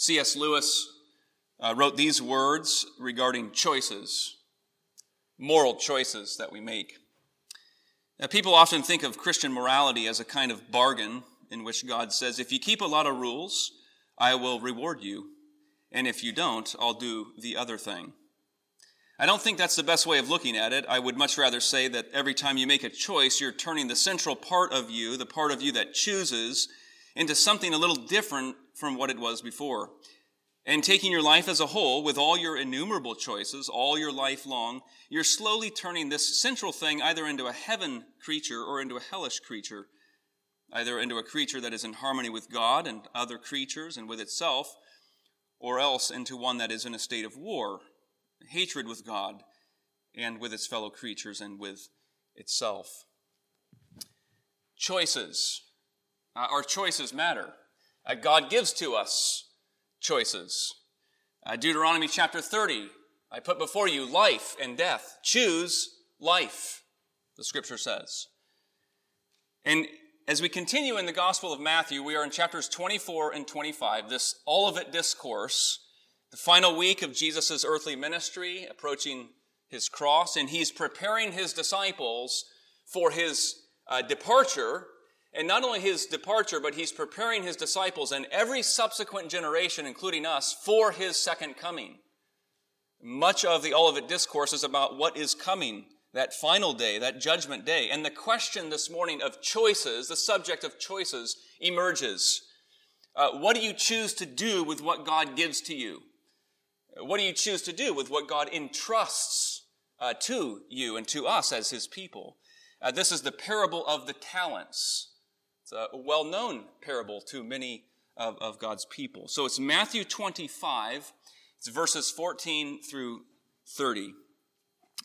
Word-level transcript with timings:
C.S. 0.00 0.34
Lewis 0.34 0.90
uh, 1.60 1.74
wrote 1.76 1.98
these 1.98 2.22
words 2.22 2.86
regarding 2.98 3.50
choices, 3.50 4.38
moral 5.36 5.74
choices 5.74 6.38
that 6.38 6.50
we 6.50 6.58
make. 6.58 6.94
Now, 8.18 8.26
people 8.28 8.54
often 8.54 8.82
think 8.82 9.02
of 9.02 9.18
Christian 9.18 9.52
morality 9.52 10.06
as 10.06 10.18
a 10.18 10.24
kind 10.24 10.50
of 10.50 10.72
bargain 10.72 11.22
in 11.50 11.64
which 11.64 11.86
God 11.86 12.14
says, 12.14 12.38
if 12.38 12.50
you 12.50 12.58
keep 12.58 12.80
a 12.80 12.86
lot 12.86 13.06
of 13.06 13.18
rules, 13.18 13.72
I 14.16 14.36
will 14.36 14.58
reward 14.58 15.02
you. 15.02 15.32
And 15.92 16.08
if 16.08 16.24
you 16.24 16.32
don't, 16.32 16.74
I'll 16.80 16.94
do 16.94 17.32
the 17.38 17.58
other 17.58 17.76
thing. 17.76 18.14
I 19.18 19.26
don't 19.26 19.42
think 19.42 19.58
that's 19.58 19.76
the 19.76 19.82
best 19.82 20.06
way 20.06 20.18
of 20.18 20.30
looking 20.30 20.56
at 20.56 20.72
it. 20.72 20.86
I 20.88 20.98
would 20.98 21.18
much 21.18 21.36
rather 21.36 21.60
say 21.60 21.88
that 21.88 22.08
every 22.14 22.32
time 22.32 22.56
you 22.56 22.66
make 22.66 22.84
a 22.84 22.88
choice, 22.88 23.38
you're 23.38 23.52
turning 23.52 23.88
the 23.88 23.96
central 23.96 24.34
part 24.34 24.72
of 24.72 24.88
you, 24.88 25.18
the 25.18 25.26
part 25.26 25.52
of 25.52 25.60
you 25.60 25.72
that 25.72 25.92
chooses, 25.92 26.70
into 27.14 27.34
something 27.34 27.74
a 27.74 27.78
little 27.78 27.96
different 27.96 28.56
from 28.80 28.96
what 28.96 29.10
it 29.10 29.18
was 29.18 29.42
before. 29.42 29.90
And 30.66 30.82
taking 30.82 31.12
your 31.12 31.22
life 31.22 31.48
as 31.48 31.60
a 31.60 31.66
whole, 31.66 32.02
with 32.02 32.18
all 32.18 32.36
your 32.36 32.56
innumerable 32.56 33.14
choices, 33.14 33.68
all 33.68 33.98
your 33.98 34.12
life 34.12 34.44
long, 34.44 34.80
you're 35.08 35.24
slowly 35.24 35.70
turning 35.70 36.08
this 36.08 36.40
central 36.40 36.72
thing 36.72 37.00
either 37.00 37.26
into 37.26 37.46
a 37.46 37.52
heaven 37.52 38.04
creature 38.22 38.62
or 38.62 38.80
into 38.80 38.96
a 38.96 39.00
hellish 39.00 39.40
creature, 39.40 39.86
either 40.72 40.98
into 40.98 41.18
a 41.18 41.22
creature 41.22 41.60
that 41.60 41.72
is 41.72 41.84
in 41.84 41.94
harmony 41.94 42.28
with 42.28 42.50
God 42.50 42.86
and 42.86 43.02
other 43.14 43.38
creatures 43.38 43.96
and 43.96 44.08
with 44.08 44.20
itself, 44.20 44.74
or 45.58 45.78
else 45.78 46.10
into 46.10 46.36
one 46.36 46.58
that 46.58 46.72
is 46.72 46.84
in 46.84 46.94
a 46.94 46.98
state 46.98 47.24
of 47.24 47.36
war 47.36 47.80
hatred 48.48 48.86
with 48.86 49.06
God 49.06 49.42
and 50.14 50.40
with 50.40 50.52
its 50.52 50.66
fellow 50.66 50.90
creatures 50.90 51.40
and 51.40 51.58
with 51.58 51.88
itself. 52.34 53.04
Choices. 54.76 55.62
Uh, 56.34 56.46
our 56.50 56.62
choices 56.62 57.12
matter. 57.12 57.52
Uh, 58.06 58.14
God 58.14 58.50
gives 58.50 58.72
to 58.74 58.94
us 58.94 59.48
choices. 60.00 60.74
Uh, 61.44 61.56
Deuteronomy 61.56 62.08
chapter 62.08 62.40
30 62.40 62.88
I 63.32 63.38
put 63.38 63.60
before 63.60 63.86
you 63.86 64.10
life 64.10 64.56
and 64.60 64.76
death. 64.76 65.18
Choose 65.22 65.98
life, 66.18 66.82
the 67.36 67.44
scripture 67.44 67.78
says. 67.78 68.26
And 69.64 69.86
as 70.26 70.42
we 70.42 70.48
continue 70.48 70.96
in 70.98 71.06
the 71.06 71.12
Gospel 71.12 71.52
of 71.52 71.60
Matthew, 71.60 72.02
we 72.02 72.16
are 72.16 72.24
in 72.24 72.30
chapters 72.30 72.68
24 72.68 73.32
and 73.34 73.46
25, 73.46 74.08
this 74.08 74.34
Olivet 74.48 74.90
discourse 74.90 75.78
the 76.30 76.36
final 76.36 76.76
week 76.76 77.02
of 77.02 77.12
Jesus' 77.12 77.64
earthly 77.64 77.96
ministry, 77.96 78.66
approaching 78.70 79.28
his 79.68 79.88
cross, 79.88 80.36
and 80.36 80.48
he's 80.48 80.70
preparing 80.70 81.32
his 81.32 81.52
disciples 81.52 82.44
for 82.86 83.10
his 83.10 83.62
uh, 83.88 84.02
departure. 84.02 84.86
And 85.32 85.46
not 85.46 85.62
only 85.62 85.80
his 85.80 86.06
departure, 86.06 86.58
but 86.60 86.74
he's 86.74 86.90
preparing 86.90 87.44
his 87.44 87.56
disciples 87.56 88.10
and 88.10 88.26
every 88.32 88.62
subsequent 88.62 89.28
generation, 89.28 89.86
including 89.86 90.26
us, 90.26 90.52
for 90.64 90.90
his 90.90 91.16
second 91.16 91.56
coming. 91.56 91.98
Much 93.02 93.44
of 93.44 93.62
the 93.62 93.72
Olivet 93.72 94.08
Discourse 94.08 94.52
is 94.52 94.64
about 94.64 94.98
what 94.98 95.16
is 95.16 95.34
coming, 95.34 95.86
that 96.12 96.34
final 96.34 96.72
day, 96.72 96.98
that 96.98 97.20
judgment 97.20 97.64
day. 97.64 97.88
And 97.90 98.04
the 98.04 98.10
question 98.10 98.70
this 98.70 98.90
morning 98.90 99.22
of 99.22 99.40
choices, 99.40 100.08
the 100.08 100.16
subject 100.16 100.64
of 100.64 100.78
choices, 100.78 101.36
emerges. 101.60 102.42
Uh, 103.14 103.30
what 103.38 103.54
do 103.54 103.62
you 103.62 103.72
choose 103.72 104.12
to 104.14 104.26
do 104.26 104.64
with 104.64 104.82
what 104.82 105.06
God 105.06 105.36
gives 105.36 105.60
to 105.62 105.74
you? 105.74 106.00
What 106.98 107.18
do 107.18 107.24
you 107.24 107.32
choose 107.32 107.62
to 107.62 107.72
do 107.72 107.94
with 107.94 108.10
what 108.10 108.28
God 108.28 108.48
entrusts 108.52 109.66
uh, 110.00 110.14
to 110.20 110.62
you 110.68 110.96
and 110.96 111.06
to 111.08 111.26
us 111.26 111.52
as 111.52 111.70
His 111.70 111.86
people? 111.86 112.36
Uh, 112.82 112.90
this 112.90 113.12
is 113.12 113.22
the 113.22 113.32
parable 113.32 113.86
of 113.86 114.06
the 114.06 114.12
talents. 114.12 115.09
It's 115.70 115.92
a 115.94 115.96
well 115.96 116.24
known 116.24 116.64
parable 116.80 117.20
to 117.28 117.44
many 117.44 117.84
of, 118.16 118.36
of 118.40 118.58
God's 118.58 118.84
people. 118.86 119.28
So 119.28 119.46
it's 119.46 119.60
Matthew 119.60 120.02
25, 120.02 121.12
it's 121.58 121.68
verses 121.68 122.10
14 122.10 122.82
through 122.82 123.22
30. 123.68 124.12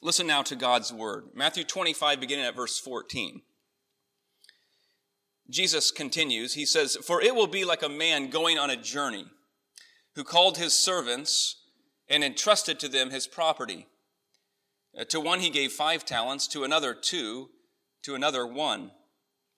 Listen 0.02 0.25
now 0.25 0.42
to 0.43 0.55
God's 0.55 0.92
word. 0.92 1.25
Matthew 1.36 1.64
25, 1.64 2.20
beginning 2.20 2.45
at 2.45 2.55
verse 2.55 2.80
14. 2.80 3.42
Jesus 5.49 5.92
continues, 5.92 6.55
He 6.55 6.65
says, 6.65 6.95
For 6.95 7.21
it 7.21 7.36
will 7.36 7.48
be 7.48 7.64
like 7.64 7.83
a 7.83 7.89
man 7.89 8.31
going 8.31 8.58
on 8.58 8.71
a 8.71 8.75
journey 8.75 9.25
who 10.15 10.23
called 10.23 10.58
his 10.58 10.73
servants 10.73 11.58
and 12.09 12.23
entrusted 12.23 12.80
to 12.80 12.87
them 12.87 13.11
his 13.11 13.27
property. 13.27 13.86
Uh, 14.99 15.04
to 15.05 15.20
one 15.20 15.42
he 15.42 15.49
gave 15.52 15.71
five 15.71 16.05
talents, 16.05 16.48
to 16.48 16.64
another 16.64 16.95
two, 16.95 17.49
to 18.02 18.15
another 18.15 18.48
one, 18.48 18.92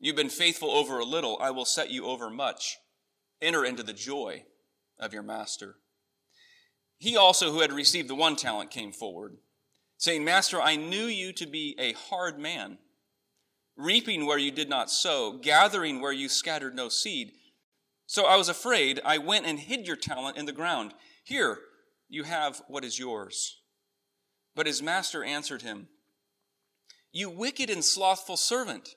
You've 0.00 0.16
been 0.16 0.28
faithful 0.28 0.70
over 0.70 0.98
a 0.98 1.04
little, 1.04 1.38
I 1.40 1.50
will 1.50 1.64
set 1.64 1.90
you 1.90 2.06
over 2.06 2.30
much. 2.30 2.78
Enter 3.42 3.64
into 3.64 3.82
the 3.82 3.92
joy 3.92 4.44
of 4.98 5.12
your 5.12 5.22
master. 5.22 5.76
He 6.98 7.16
also, 7.16 7.52
who 7.52 7.60
had 7.60 7.72
received 7.72 8.08
the 8.08 8.14
one 8.14 8.36
talent, 8.36 8.70
came 8.70 8.92
forward, 8.92 9.36
saying, 9.96 10.24
Master, 10.24 10.60
I 10.60 10.76
knew 10.76 11.06
you 11.06 11.32
to 11.34 11.46
be 11.46 11.76
a 11.78 11.92
hard 11.92 12.38
man, 12.38 12.78
reaping 13.76 14.26
where 14.26 14.38
you 14.38 14.50
did 14.50 14.68
not 14.68 14.90
sow, 14.90 15.38
gathering 15.40 16.00
where 16.00 16.12
you 16.12 16.28
scattered 16.28 16.74
no 16.74 16.88
seed. 16.88 17.32
So 18.06 18.24
I 18.24 18.36
was 18.36 18.48
afraid. 18.48 19.00
I 19.04 19.18
went 19.18 19.46
and 19.46 19.58
hid 19.58 19.86
your 19.86 19.96
talent 19.96 20.36
in 20.36 20.46
the 20.46 20.52
ground. 20.52 20.94
Here, 21.22 21.58
you 22.08 22.24
have 22.24 22.62
what 22.66 22.84
is 22.84 22.98
yours. 22.98 23.58
But 24.56 24.66
his 24.66 24.82
master 24.82 25.22
answered 25.22 25.62
him, 25.62 25.88
You 27.12 27.30
wicked 27.30 27.70
and 27.70 27.84
slothful 27.84 28.36
servant, 28.36 28.96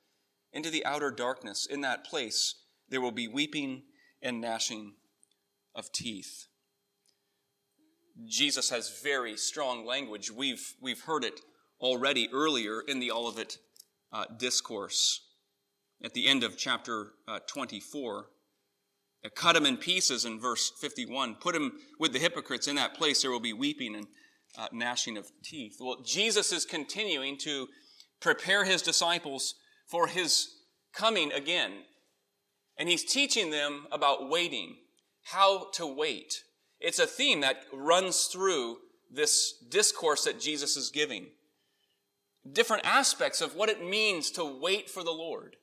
into 0.53 0.69
the 0.69 0.85
outer 0.85 1.11
darkness. 1.11 1.65
In 1.65 1.81
that 1.81 2.05
place 2.05 2.55
there 2.89 3.01
will 3.01 3.11
be 3.11 3.27
weeping 3.27 3.83
and 4.21 4.41
gnashing 4.41 4.93
of 5.73 5.91
teeth. 5.91 6.47
Jesus 8.27 8.69
has 8.69 9.01
very 9.01 9.37
strong 9.37 9.85
language. 9.85 10.29
We've, 10.29 10.73
we've 10.81 11.01
heard 11.01 11.23
it 11.23 11.39
already 11.79 12.29
earlier 12.31 12.81
in 12.81 12.99
the 12.99 13.11
Olivet 13.11 13.57
uh, 14.11 14.25
discourse 14.37 15.21
at 16.03 16.13
the 16.13 16.27
end 16.27 16.43
of 16.43 16.57
chapter 16.57 17.13
uh, 17.27 17.39
24 17.47 18.25
cut 19.29 19.55
him 19.55 19.65
in 19.65 19.77
pieces 19.77 20.25
in 20.25 20.39
verse 20.39 20.71
51. 20.79 21.35
Put 21.35 21.55
him 21.55 21.73
with 21.99 22.13
the 22.13 22.19
hypocrites. 22.19 22.67
In 22.67 22.75
that 22.75 22.95
place 22.95 23.21
there 23.21 23.31
will 23.31 23.39
be 23.39 23.53
weeping 23.53 23.95
and 23.95 24.07
uh, 24.57 24.67
gnashing 24.71 25.17
of 25.17 25.31
teeth. 25.43 25.77
Well, 25.79 26.01
Jesus 26.03 26.51
is 26.51 26.65
continuing 26.65 27.37
to 27.39 27.67
prepare 28.19 28.63
his 28.63 28.81
disciples 28.81 29.55
for 29.91 30.07
his 30.07 30.47
coming 30.93 31.33
again. 31.33 31.71
And 32.77 32.87
he's 32.87 33.03
teaching 33.03 33.51
them 33.51 33.85
about 33.91 34.29
waiting, 34.29 34.77
how 35.25 35.67
to 35.73 35.85
wait. 35.85 36.43
It's 36.79 36.97
a 36.97 37.05
theme 37.05 37.41
that 37.41 37.65
runs 37.73 38.23
through 38.25 38.77
this 39.11 39.53
discourse 39.69 40.23
that 40.23 40.39
Jesus 40.39 40.77
is 40.77 40.89
giving. 40.89 41.27
Different 42.49 42.85
aspects 42.85 43.41
of 43.41 43.55
what 43.55 43.69
it 43.69 43.85
means 43.85 44.31
to 44.31 44.45
wait 44.45 44.89
for 44.89 45.03
the 45.03 45.11
Lord. 45.11 45.57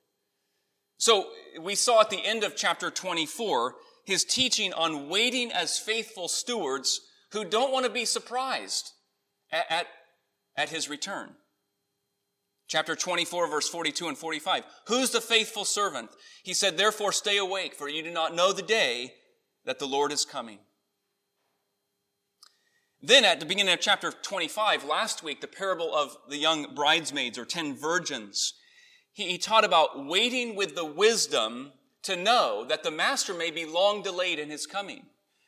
So 0.98 1.30
we 1.60 1.74
saw 1.74 2.02
at 2.02 2.10
the 2.10 2.24
end 2.24 2.44
of 2.44 2.54
chapter 2.54 2.90
24 2.90 3.76
his 4.04 4.24
teaching 4.24 4.72
on 4.74 5.08
waiting 5.08 5.50
as 5.50 5.78
faithful 5.78 6.28
stewards 6.28 7.00
who 7.32 7.44
don't 7.44 7.72
want 7.72 7.86
to 7.86 7.90
be 7.90 8.04
surprised 8.04 8.92
at, 9.50 9.66
at, 9.70 9.86
at 10.56 10.68
his 10.68 10.88
return. 10.88 11.34
Chapter 12.68 12.94
24, 12.94 13.48
verse 13.48 13.68
42 13.68 14.08
and 14.08 14.16
45. 14.16 14.62
Who's 14.86 15.10
the 15.10 15.22
faithful 15.22 15.64
servant? 15.64 16.10
He 16.42 16.52
said, 16.52 16.76
Therefore 16.76 17.12
stay 17.12 17.38
awake, 17.38 17.74
for 17.74 17.88
you 17.88 18.02
do 18.02 18.10
not 18.10 18.34
know 18.34 18.52
the 18.52 18.62
day 18.62 19.14
that 19.64 19.78
the 19.78 19.86
Lord 19.86 20.12
is 20.12 20.26
coming. 20.26 20.58
Then 23.00 23.24
at 23.24 23.40
the 23.40 23.46
beginning 23.46 23.72
of 23.72 23.80
chapter 23.80 24.10
25, 24.10 24.84
last 24.84 25.22
week, 25.22 25.40
the 25.40 25.46
parable 25.46 25.94
of 25.94 26.16
the 26.28 26.36
young 26.36 26.74
bridesmaids 26.74 27.38
or 27.38 27.44
ten 27.44 27.74
virgins, 27.74 28.54
he, 29.12 29.28
he 29.28 29.38
taught 29.38 29.64
about 29.64 30.04
waiting 30.04 30.54
with 30.54 30.74
the 30.74 30.84
wisdom 30.84 31.72
to 32.02 32.16
know 32.16 32.66
that 32.68 32.82
the 32.82 32.90
master 32.90 33.32
may 33.32 33.50
be 33.50 33.64
long 33.64 34.02
delayed 34.02 34.38
in 34.38 34.50
his 34.50 34.66
coming. 34.66 35.06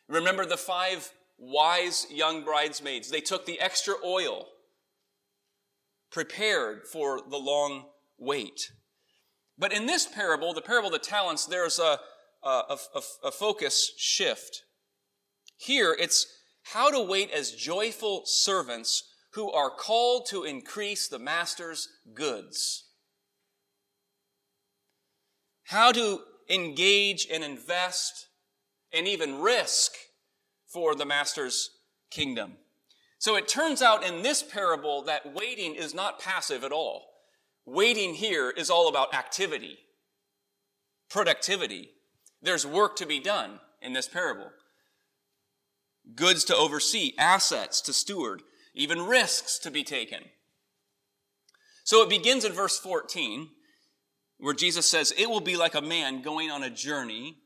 Remember 0.08 0.46
the 0.46 0.56
five 0.56 1.12
wise 1.38 2.06
young 2.10 2.44
bridesmaids. 2.44 3.10
They 3.10 3.20
took 3.20 3.46
the 3.46 3.60
extra 3.60 3.94
oil, 4.04 4.46
prepared 6.10 6.86
for 6.86 7.20
the 7.28 7.36
long 7.36 7.86
wait. 8.18 8.72
But 9.58 9.72
in 9.72 9.86
this 9.86 10.06
parable, 10.06 10.52
the 10.52 10.62
parable 10.62 10.88
of 10.88 10.94
the 10.94 10.98
talents, 10.98 11.46
there's 11.46 11.78
a, 11.78 11.98
a, 12.42 12.76
a, 12.94 13.00
a 13.24 13.30
focus 13.30 13.92
shift. 13.98 14.62
Here, 15.56 15.94
it's 15.98 16.26
how 16.62 16.90
to 16.90 17.00
wait 17.00 17.30
as 17.30 17.52
joyful 17.52 18.22
servants 18.24 19.04
who 19.34 19.50
are 19.50 19.70
called 19.70 20.26
to 20.30 20.44
increase 20.44 21.08
the 21.08 21.18
master's 21.18 21.88
goods. 22.14 22.86
How 25.64 25.92
to 25.92 26.20
engage 26.48 27.28
and 27.32 27.44
invest 27.44 28.26
and 28.92 29.06
even 29.06 29.40
risk 29.40 29.92
for 30.66 30.94
the 30.94 31.04
master's 31.04 31.70
kingdom. 32.10 32.56
So 33.20 33.36
it 33.36 33.48
turns 33.48 33.82
out 33.82 34.02
in 34.02 34.22
this 34.22 34.42
parable 34.42 35.02
that 35.02 35.34
waiting 35.34 35.74
is 35.74 35.94
not 35.94 36.20
passive 36.20 36.64
at 36.64 36.72
all. 36.72 37.04
Waiting 37.66 38.14
here 38.14 38.48
is 38.48 38.70
all 38.70 38.88
about 38.88 39.14
activity, 39.14 39.78
productivity. 41.10 41.90
There's 42.40 42.66
work 42.66 42.96
to 42.96 43.06
be 43.06 43.20
done 43.20 43.60
in 43.82 43.92
this 43.92 44.08
parable. 44.08 44.50
Goods 46.14 46.44
to 46.44 46.56
oversee, 46.56 47.12
assets 47.18 47.82
to 47.82 47.92
steward, 47.92 48.42
even 48.74 49.06
risks 49.06 49.58
to 49.58 49.70
be 49.70 49.84
taken. 49.84 50.20
So 51.84 52.02
it 52.02 52.08
begins 52.08 52.46
in 52.46 52.52
verse 52.52 52.78
14 52.78 53.50
where 54.38 54.54
Jesus 54.54 54.88
says, 54.88 55.12
It 55.18 55.28
will 55.28 55.40
be 55.40 55.58
like 55.58 55.74
a 55.74 55.82
man 55.82 56.22
going 56.22 56.50
on 56.50 56.62
a 56.62 56.70
journey 56.70 57.36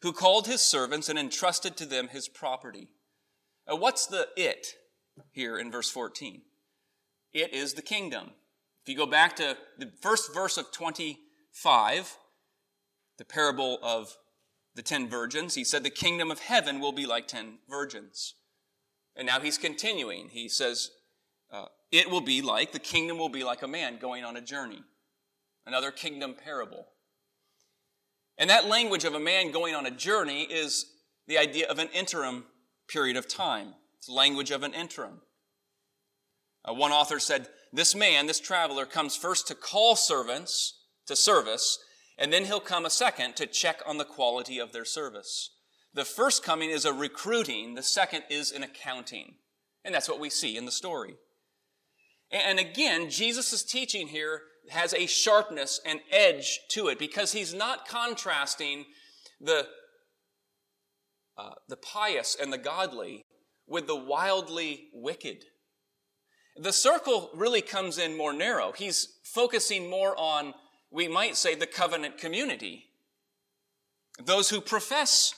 who 0.00 0.14
called 0.14 0.46
his 0.46 0.62
servants 0.62 1.10
and 1.10 1.18
entrusted 1.18 1.76
to 1.76 1.84
them 1.84 2.08
his 2.08 2.28
property. 2.28 2.88
Now, 3.68 3.76
what's 3.76 4.06
the 4.06 4.28
it 4.38 4.68
here 5.32 5.58
in 5.58 5.70
verse 5.70 5.90
14? 5.90 6.42
It 7.32 7.52
is 7.52 7.74
the 7.74 7.82
kingdom. 7.82 8.30
If 8.82 8.88
you 8.88 8.96
go 8.96 9.06
back 9.06 9.36
to 9.36 9.56
the 9.78 9.90
first 10.00 10.34
verse 10.34 10.58
of 10.58 10.72
25, 10.72 12.16
the 13.18 13.24
parable 13.24 13.78
of 13.82 14.16
the 14.74 14.82
ten 14.82 15.08
virgins, 15.08 15.54
he 15.54 15.64
said, 15.64 15.82
The 15.82 15.90
kingdom 15.90 16.30
of 16.30 16.40
heaven 16.40 16.80
will 16.80 16.92
be 16.92 17.06
like 17.06 17.28
ten 17.28 17.58
virgins. 17.68 18.34
And 19.14 19.26
now 19.26 19.40
he's 19.40 19.58
continuing. 19.58 20.30
He 20.30 20.48
says, 20.48 20.90
uh, 21.50 21.66
It 21.90 22.10
will 22.10 22.22
be 22.22 22.42
like, 22.42 22.72
the 22.72 22.78
kingdom 22.78 23.18
will 23.18 23.28
be 23.28 23.44
like 23.44 23.62
a 23.62 23.68
man 23.68 23.98
going 23.98 24.24
on 24.24 24.36
a 24.36 24.40
journey 24.40 24.82
another 25.66 25.90
kingdom 25.90 26.34
parable. 26.34 26.86
And 28.38 28.50
that 28.50 28.66
language 28.66 29.04
of 29.04 29.14
a 29.14 29.20
man 29.20 29.50
going 29.50 29.74
on 29.74 29.86
a 29.86 29.90
journey 29.90 30.42
is 30.42 30.86
the 31.28 31.38
idea 31.38 31.68
of 31.68 31.78
an 31.78 31.88
interim 31.92 32.44
period 32.88 33.16
of 33.16 33.28
time. 33.28 33.74
It's 34.02 34.08
language 34.08 34.50
of 34.50 34.64
an 34.64 34.74
interim. 34.74 35.20
Uh, 36.64 36.74
one 36.74 36.90
author 36.90 37.20
said, 37.20 37.46
This 37.72 37.94
man, 37.94 38.26
this 38.26 38.40
traveler, 38.40 38.84
comes 38.84 39.14
first 39.14 39.46
to 39.46 39.54
call 39.54 39.94
servants 39.94 40.80
to 41.06 41.14
service, 41.14 41.78
and 42.18 42.32
then 42.32 42.46
he'll 42.46 42.58
come 42.58 42.84
a 42.84 42.90
second 42.90 43.36
to 43.36 43.46
check 43.46 43.80
on 43.86 43.98
the 43.98 44.04
quality 44.04 44.58
of 44.58 44.72
their 44.72 44.84
service. 44.84 45.50
The 45.94 46.04
first 46.04 46.42
coming 46.42 46.68
is 46.68 46.84
a 46.84 46.92
recruiting, 46.92 47.76
the 47.76 47.82
second 47.84 48.24
is 48.28 48.50
an 48.50 48.64
accounting. 48.64 49.36
And 49.84 49.94
that's 49.94 50.08
what 50.08 50.18
we 50.18 50.30
see 50.30 50.56
in 50.56 50.64
the 50.64 50.72
story. 50.72 51.14
And 52.32 52.58
again, 52.58 53.08
Jesus' 53.08 53.62
teaching 53.62 54.08
here 54.08 54.42
has 54.70 54.94
a 54.94 55.06
sharpness 55.06 55.80
and 55.86 56.00
edge 56.10 56.58
to 56.70 56.88
it 56.88 56.98
because 56.98 57.30
he's 57.30 57.54
not 57.54 57.86
contrasting 57.86 58.86
the, 59.40 59.68
uh, 61.38 61.50
the 61.68 61.76
pious 61.76 62.36
and 62.40 62.52
the 62.52 62.58
godly 62.58 63.26
with 63.72 63.86
the 63.86 63.96
wildly 63.96 64.88
wicked. 64.92 65.46
The 66.56 66.74
circle 66.74 67.30
really 67.34 67.62
comes 67.62 67.96
in 67.96 68.18
more 68.18 68.34
narrow. 68.34 68.72
He's 68.72 69.18
focusing 69.24 69.88
more 69.88 70.14
on, 70.18 70.52
we 70.90 71.08
might 71.08 71.36
say, 71.36 71.54
the 71.54 71.66
covenant 71.66 72.18
community. 72.18 72.84
Those 74.22 74.50
who 74.50 74.60
profess 74.60 75.34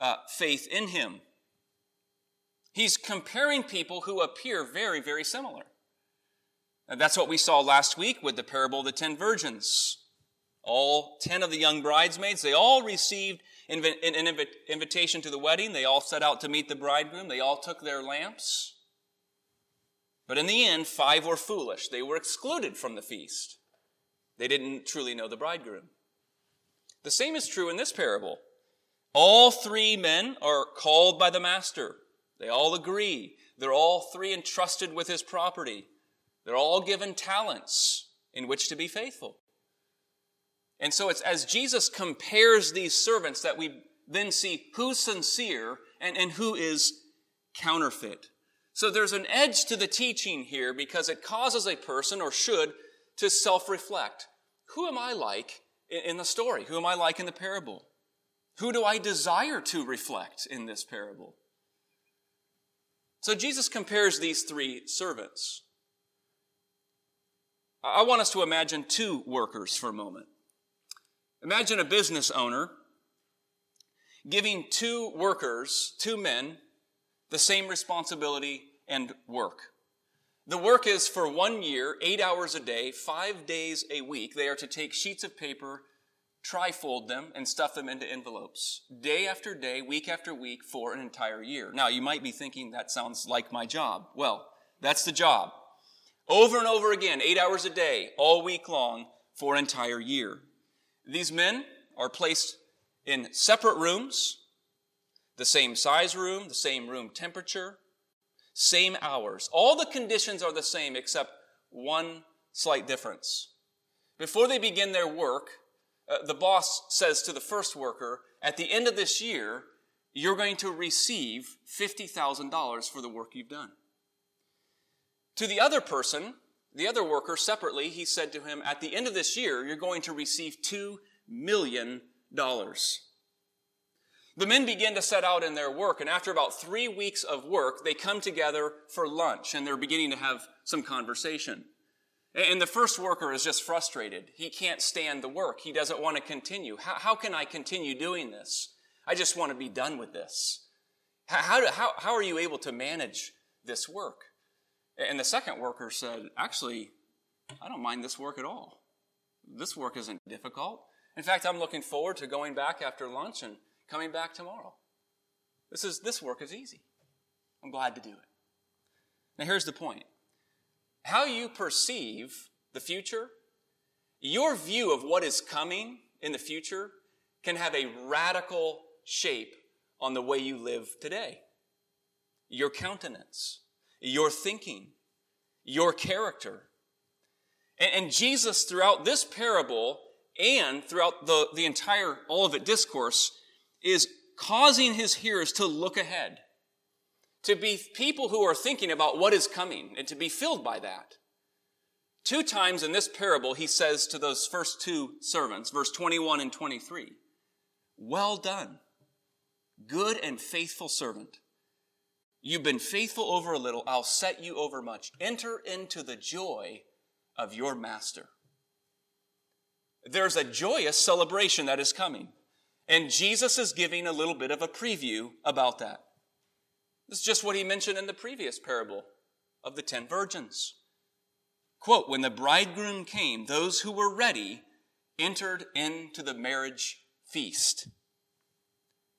uh, 0.00 0.16
faith 0.28 0.66
in 0.66 0.88
him. 0.88 1.20
He's 2.72 2.96
comparing 2.96 3.62
people 3.62 4.00
who 4.00 4.22
appear 4.22 4.64
very, 4.64 5.00
very 5.02 5.22
similar. 5.22 5.64
And 6.88 6.98
that's 6.98 7.18
what 7.18 7.28
we 7.28 7.36
saw 7.36 7.60
last 7.60 7.98
week 7.98 8.22
with 8.22 8.36
the 8.36 8.42
parable 8.42 8.80
of 8.80 8.86
the 8.86 8.92
ten 8.92 9.14
virgins. 9.14 9.98
All 10.62 11.18
ten 11.20 11.42
of 11.42 11.50
the 11.50 11.58
young 11.58 11.82
bridesmaids, 11.82 12.40
they 12.40 12.54
all 12.54 12.82
received 12.82 13.42
an 13.68 13.82
invitation 14.68 15.20
to 15.22 15.30
the 15.30 15.38
wedding. 15.38 15.72
They 15.72 15.84
all 15.84 16.00
set 16.00 16.22
out 16.22 16.40
to 16.42 16.48
meet 16.48 16.68
the 16.68 16.76
bridegroom. 16.76 17.28
They 17.28 17.40
all 17.40 17.58
took 17.58 17.80
their 17.80 18.02
lamps. 18.02 18.74
But 20.26 20.38
in 20.38 20.46
the 20.46 20.64
end, 20.64 20.86
five 20.86 21.26
were 21.26 21.36
foolish. 21.36 21.88
They 21.88 22.02
were 22.02 22.16
excluded 22.16 22.76
from 22.76 22.94
the 22.94 23.02
feast. 23.02 23.58
They 24.38 24.48
didn't 24.48 24.86
truly 24.86 25.14
know 25.14 25.28
the 25.28 25.36
bridegroom. 25.36 25.90
The 27.02 27.10
same 27.10 27.36
is 27.36 27.46
true 27.46 27.68
in 27.68 27.76
this 27.76 27.92
parable. 27.92 28.38
All 29.12 29.50
three 29.50 29.96
men 29.96 30.36
are 30.42 30.64
called 30.64 31.18
by 31.18 31.30
the 31.30 31.40
master. 31.40 31.96
They 32.40 32.48
all 32.48 32.74
agree. 32.74 33.36
They're 33.58 33.72
all 33.72 34.08
three 34.12 34.32
entrusted 34.32 34.92
with 34.92 35.06
his 35.06 35.22
property. 35.22 35.86
They're 36.44 36.56
all 36.56 36.80
given 36.80 37.14
talents 37.14 38.08
in 38.32 38.48
which 38.48 38.68
to 38.68 38.76
be 38.76 38.88
faithful. 38.88 39.36
And 40.80 40.92
so 40.92 41.08
it's 41.08 41.20
as 41.20 41.44
Jesus 41.44 41.88
compares 41.88 42.72
these 42.72 42.94
servants 42.94 43.42
that 43.42 43.56
we 43.56 43.82
then 44.08 44.30
see 44.30 44.66
who's 44.74 44.98
sincere 44.98 45.78
and, 46.00 46.16
and 46.16 46.32
who 46.32 46.54
is 46.54 46.92
counterfeit. 47.56 48.26
So 48.72 48.90
there's 48.90 49.12
an 49.12 49.26
edge 49.28 49.66
to 49.66 49.76
the 49.76 49.86
teaching 49.86 50.42
here 50.42 50.74
because 50.74 51.08
it 51.08 51.22
causes 51.22 51.66
a 51.66 51.76
person, 51.76 52.20
or 52.20 52.32
should, 52.32 52.72
to 53.18 53.30
self 53.30 53.68
reflect. 53.68 54.26
Who 54.74 54.88
am 54.88 54.98
I 54.98 55.12
like 55.12 55.60
in 55.88 56.16
the 56.16 56.24
story? 56.24 56.64
Who 56.64 56.76
am 56.76 56.84
I 56.84 56.94
like 56.94 57.20
in 57.20 57.26
the 57.26 57.32
parable? 57.32 57.82
Who 58.58 58.72
do 58.72 58.84
I 58.84 58.98
desire 58.98 59.60
to 59.60 59.86
reflect 59.86 60.46
in 60.50 60.66
this 60.66 60.84
parable? 60.84 61.36
So 63.20 63.34
Jesus 63.34 63.68
compares 63.68 64.18
these 64.18 64.42
three 64.42 64.82
servants. 64.86 65.62
I 67.82 68.02
want 68.02 68.20
us 68.20 68.30
to 68.32 68.42
imagine 68.42 68.84
two 68.88 69.22
workers 69.26 69.76
for 69.76 69.90
a 69.90 69.94
moment. 69.94 70.26
Imagine 71.44 71.78
a 71.78 71.84
business 71.84 72.30
owner 72.30 72.70
giving 74.28 74.64
two 74.70 75.12
workers, 75.14 75.94
two 75.98 76.16
men, 76.16 76.56
the 77.30 77.38
same 77.38 77.68
responsibility 77.68 78.62
and 78.88 79.12
work. 79.28 79.58
The 80.46 80.56
work 80.56 80.86
is 80.86 81.06
for 81.06 81.28
one 81.28 81.62
year, 81.62 81.96
eight 82.00 82.20
hours 82.20 82.54
a 82.54 82.60
day, 82.60 82.90
five 82.92 83.44
days 83.44 83.84
a 83.90 84.00
week. 84.00 84.34
They 84.34 84.48
are 84.48 84.56
to 84.56 84.66
take 84.66 84.94
sheets 84.94 85.22
of 85.22 85.36
paper, 85.36 85.82
trifold 86.42 87.08
them, 87.08 87.26
and 87.34 87.46
stuff 87.46 87.74
them 87.74 87.90
into 87.90 88.10
envelopes, 88.10 88.82
day 89.00 89.26
after 89.26 89.54
day, 89.54 89.82
week 89.82 90.08
after 90.08 90.34
week, 90.34 90.64
for 90.64 90.94
an 90.94 91.00
entire 91.00 91.42
year. 91.42 91.70
Now, 91.74 91.88
you 91.88 92.00
might 92.00 92.22
be 92.22 92.32
thinking 92.32 92.70
that 92.70 92.90
sounds 92.90 93.26
like 93.28 93.52
my 93.52 93.66
job. 93.66 94.06
Well, 94.14 94.48
that's 94.80 95.04
the 95.04 95.12
job 95.12 95.52
over 96.28 96.56
and 96.56 96.66
over 96.66 96.92
again, 96.92 97.20
eight 97.22 97.38
hours 97.38 97.66
a 97.66 97.70
day, 97.70 98.10
all 98.16 98.42
week 98.42 98.68
long, 98.68 99.06
for 99.34 99.54
an 99.54 99.60
entire 99.60 100.00
year. 100.00 100.38
These 101.06 101.32
men 101.32 101.64
are 101.96 102.08
placed 102.08 102.56
in 103.04 103.32
separate 103.32 103.76
rooms, 103.76 104.38
the 105.36 105.44
same 105.44 105.76
size 105.76 106.16
room, 106.16 106.48
the 106.48 106.54
same 106.54 106.88
room 106.88 107.10
temperature, 107.12 107.78
same 108.54 108.96
hours. 109.02 109.48
All 109.52 109.76
the 109.76 109.86
conditions 109.86 110.42
are 110.42 110.52
the 110.52 110.62
same 110.62 110.96
except 110.96 111.30
one 111.70 112.22
slight 112.52 112.86
difference. 112.86 113.48
Before 114.18 114.46
they 114.46 114.58
begin 114.58 114.92
their 114.92 115.08
work, 115.08 115.48
uh, 116.08 116.18
the 116.24 116.34
boss 116.34 116.82
says 116.88 117.22
to 117.22 117.32
the 117.32 117.40
first 117.40 117.74
worker, 117.74 118.20
at 118.40 118.56
the 118.56 118.70
end 118.70 118.86
of 118.86 118.96
this 118.96 119.20
year, 119.20 119.64
you're 120.12 120.36
going 120.36 120.56
to 120.56 120.70
receive 120.70 121.56
$50,000 121.68 122.90
for 122.90 123.02
the 123.02 123.08
work 123.08 123.30
you've 123.34 123.48
done. 123.48 123.72
To 125.36 125.46
the 125.48 125.58
other 125.58 125.80
person, 125.80 126.34
the 126.74 126.88
other 126.88 127.04
worker 127.04 127.36
separately, 127.36 127.88
he 127.88 128.04
said 128.04 128.32
to 128.32 128.40
him, 128.40 128.62
At 128.64 128.80
the 128.80 128.94
end 128.94 129.06
of 129.06 129.14
this 129.14 129.36
year, 129.36 129.64
you're 129.64 129.76
going 129.76 130.02
to 130.02 130.12
receive 130.12 130.58
$2 130.62 130.96
million. 131.28 132.00
The 134.36 134.46
men 134.46 134.66
begin 134.66 134.94
to 134.96 135.02
set 135.02 135.22
out 135.22 135.44
in 135.44 135.54
their 135.54 135.70
work, 135.70 136.00
and 136.00 136.10
after 136.10 136.32
about 136.32 136.60
three 136.60 136.88
weeks 136.88 137.22
of 137.22 137.44
work, 137.44 137.84
they 137.84 137.94
come 137.94 138.20
together 138.20 138.72
for 138.88 139.06
lunch, 139.06 139.54
and 139.54 139.64
they're 139.64 139.76
beginning 139.76 140.10
to 140.10 140.16
have 140.16 140.48
some 140.64 140.82
conversation. 140.82 141.64
And 142.34 142.60
the 142.60 142.66
first 142.66 142.98
worker 142.98 143.32
is 143.32 143.44
just 143.44 143.62
frustrated. 143.62 144.30
He 144.34 144.50
can't 144.50 144.82
stand 144.82 145.22
the 145.22 145.28
work. 145.28 145.60
He 145.60 145.72
doesn't 145.72 146.02
want 146.02 146.16
to 146.16 146.22
continue. 146.22 146.76
How, 146.76 146.94
how 146.94 147.14
can 147.14 147.32
I 147.32 147.44
continue 147.44 147.96
doing 147.96 148.32
this? 148.32 148.74
I 149.06 149.14
just 149.14 149.36
want 149.36 149.52
to 149.52 149.58
be 149.58 149.68
done 149.68 149.98
with 149.98 150.12
this. 150.12 150.66
How, 151.26 151.36
how, 151.36 151.70
how, 151.70 151.92
how 151.98 152.14
are 152.14 152.22
you 152.22 152.38
able 152.38 152.58
to 152.58 152.72
manage 152.72 153.32
this 153.64 153.88
work? 153.88 154.16
And 154.98 155.18
the 155.18 155.24
second 155.24 155.58
worker 155.58 155.90
said, 155.90 156.28
Actually, 156.36 156.90
I 157.60 157.68
don't 157.68 157.82
mind 157.82 158.04
this 158.04 158.18
work 158.18 158.38
at 158.38 158.44
all. 158.44 158.82
This 159.46 159.76
work 159.76 159.96
isn't 159.96 160.20
difficult. 160.28 160.82
In 161.16 161.22
fact, 161.22 161.46
I'm 161.46 161.58
looking 161.58 161.82
forward 161.82 162.16
to 162.18 162.26
going 162.26 162.54
back 162.54 162.82
after 162.82 163.08
lunch 163.08 163.42
and 163.42 163.56
coming 163.88 164.10
back 164.10 164.34
tomorrow. 164.34 164.74
This 165.70 165.84
is 165.84 166.00
this 166.00 166.22
work 166.22 166.42
is 166.42 166.54
easy. 166.54 166.80
I'm 167.62 167.70
glad 167.70 167.94
to 167.94 168.00
do 168.00 168.10
it. 168.10 168.28
Now 169.38 169.44
here's 169.44 169.64
the 169.64 169.72
point. 169.72 170.04
How 171.04 171.24
you 171.24 171.48
perceive 171.48 172.48
the 172.72 172.80
future, 172.80 173.28
your 174.20 174.56
view 174.56 174.94
of 174.94 175.02
what 175.02 175.24
is 175.24 175.40
coming 175.40 175.98
in 176.22 176.32
the 176.32 176.38
future 176.38 176.90
can 177.42 177.56
have 177.56 177.74
a 177.74 177.92
radical 178.06 178.80
shape 179.04 179.54
on 180.00 180.14
the 180.14 180.22
way 180.22 180.38
you 180.38 180.56
live 180.56 180.88
today. 181.00 181.40
Your 182.48 182.70
countenance, 182.70 183.60
your 184.04 184.30
thinking, 184.30 184.88
your 185.64 185.92
character. 185.92 186.64
And, 187.78 188.04
and 188.04 188.12
Jesus, 188.12 188.64
throughout 188.64 189.04
this 189.04 189.24
parable 189.24 189.98
and 190.38 190.84
throughout 190.84 191.26
the, 191.26 191.48
the 191.54 191.64
entire 191.64 192.18
Olivet 192.28 192.64
discourse, 192.64 193.32
is 193.82 194.08
causing 194.38 194.94
his 194.94 195.14
hearers 195.14 195.52
to 195.52 195.66
look 195.66 195.96
ahead, 195.96 196.38
to 197.44 197.54
be 197.54 197.80
people 197.94 198.28
who 198.28 198.42
are 198.42 198.54
thinking 198.54 198.90
about 198.90 199.18
what 199.18 199.32
is 199.32 199.46
coming, 199.46 199.94
and 199.96 200.06
to 200.08 200.14
be 200.14 200.28
filled 200.28 200.64
by 200.64 200.78
that. 200.80 201.14
Two 202.24 202.42
times 202.42 202.82
in 202.82 202.92
this 202.92 203.08
parable, 203.08 203.54
he 203.54 203.66
says 203.66 204.06
to 204.06 204.18
those 204.18 204.46
first 204.46 204.80
two 204.80 205.12
servants, 205.20 205.70
verse 205.70 205.90
21 205.92 206.40
and 206.40 206.52
23, 206.52 207.12
Well 207.98 208.36
done, 208.38 208.78
good 209.86 210.18
and 210.22 210.40
faithful 210.40 210.88
servant. 210.88 211.38
You've 212.46 212.62
been 212.62 212.78
faithful 212.78 213.24
over 213.32 213.54
a 213.54 213.58
little, 213.58 213.82
I'll 213.86 214.02
set 214.02 214.44
you 214.44 214.56
over 214.56 214.82
much. 214.82 215.10
Enter 215.18 215.62
into 215.64 216.02
the 216.02 216.14
joy 216.14 216.82
of 217.38 217.54
your 217.54 217.74
master. 217.74 218.26
There's 220.04 220.36
a 220.36 220.44
joyous 220.44 220.98
celebration 220.98 221.64
that 221.66 221.80
is 221.80 221.94
coming. 221.94 222.28
And 222.86 223.10
Jesus 223.10 223.56
is 223.56 223.72
giving 223.72 224.06
a 224.06 224.12
little 224.12 224.34
bit 224.34 224.50
of 224.50 224.60
a 224.60 224.68
preview 224.68 225.30
about 225.42 225.78
that. 225.78 226.00
This 227.08 227.20
is 227.20 227.24
just 227.24 227.44
what 227.44 227.56
he 227.56 227.64
mentioned 227.64 227.96
in 227.96 228.06
the 228.06 228.12
previous 228.12 228.58
parable 228.58 229.04
of 229.64 229.74
the 229.74 229.82
ten 229.82 230.06
virgins. 230.06 230.74
Quote, 231.80 232.10
when 232.10 232.20
the 232.20 232.28
bridegroom 232.28 233.06
came, 233.06 233.46
those 233.46 233.80
who 233.80 233.90
were 233.90 234.14
ready 234.14 234.60
entered 235.18 235.64
into 235.74 236.22
the 236.22 236.34
marriage 236.34 236.98
feast. 237.26 237.88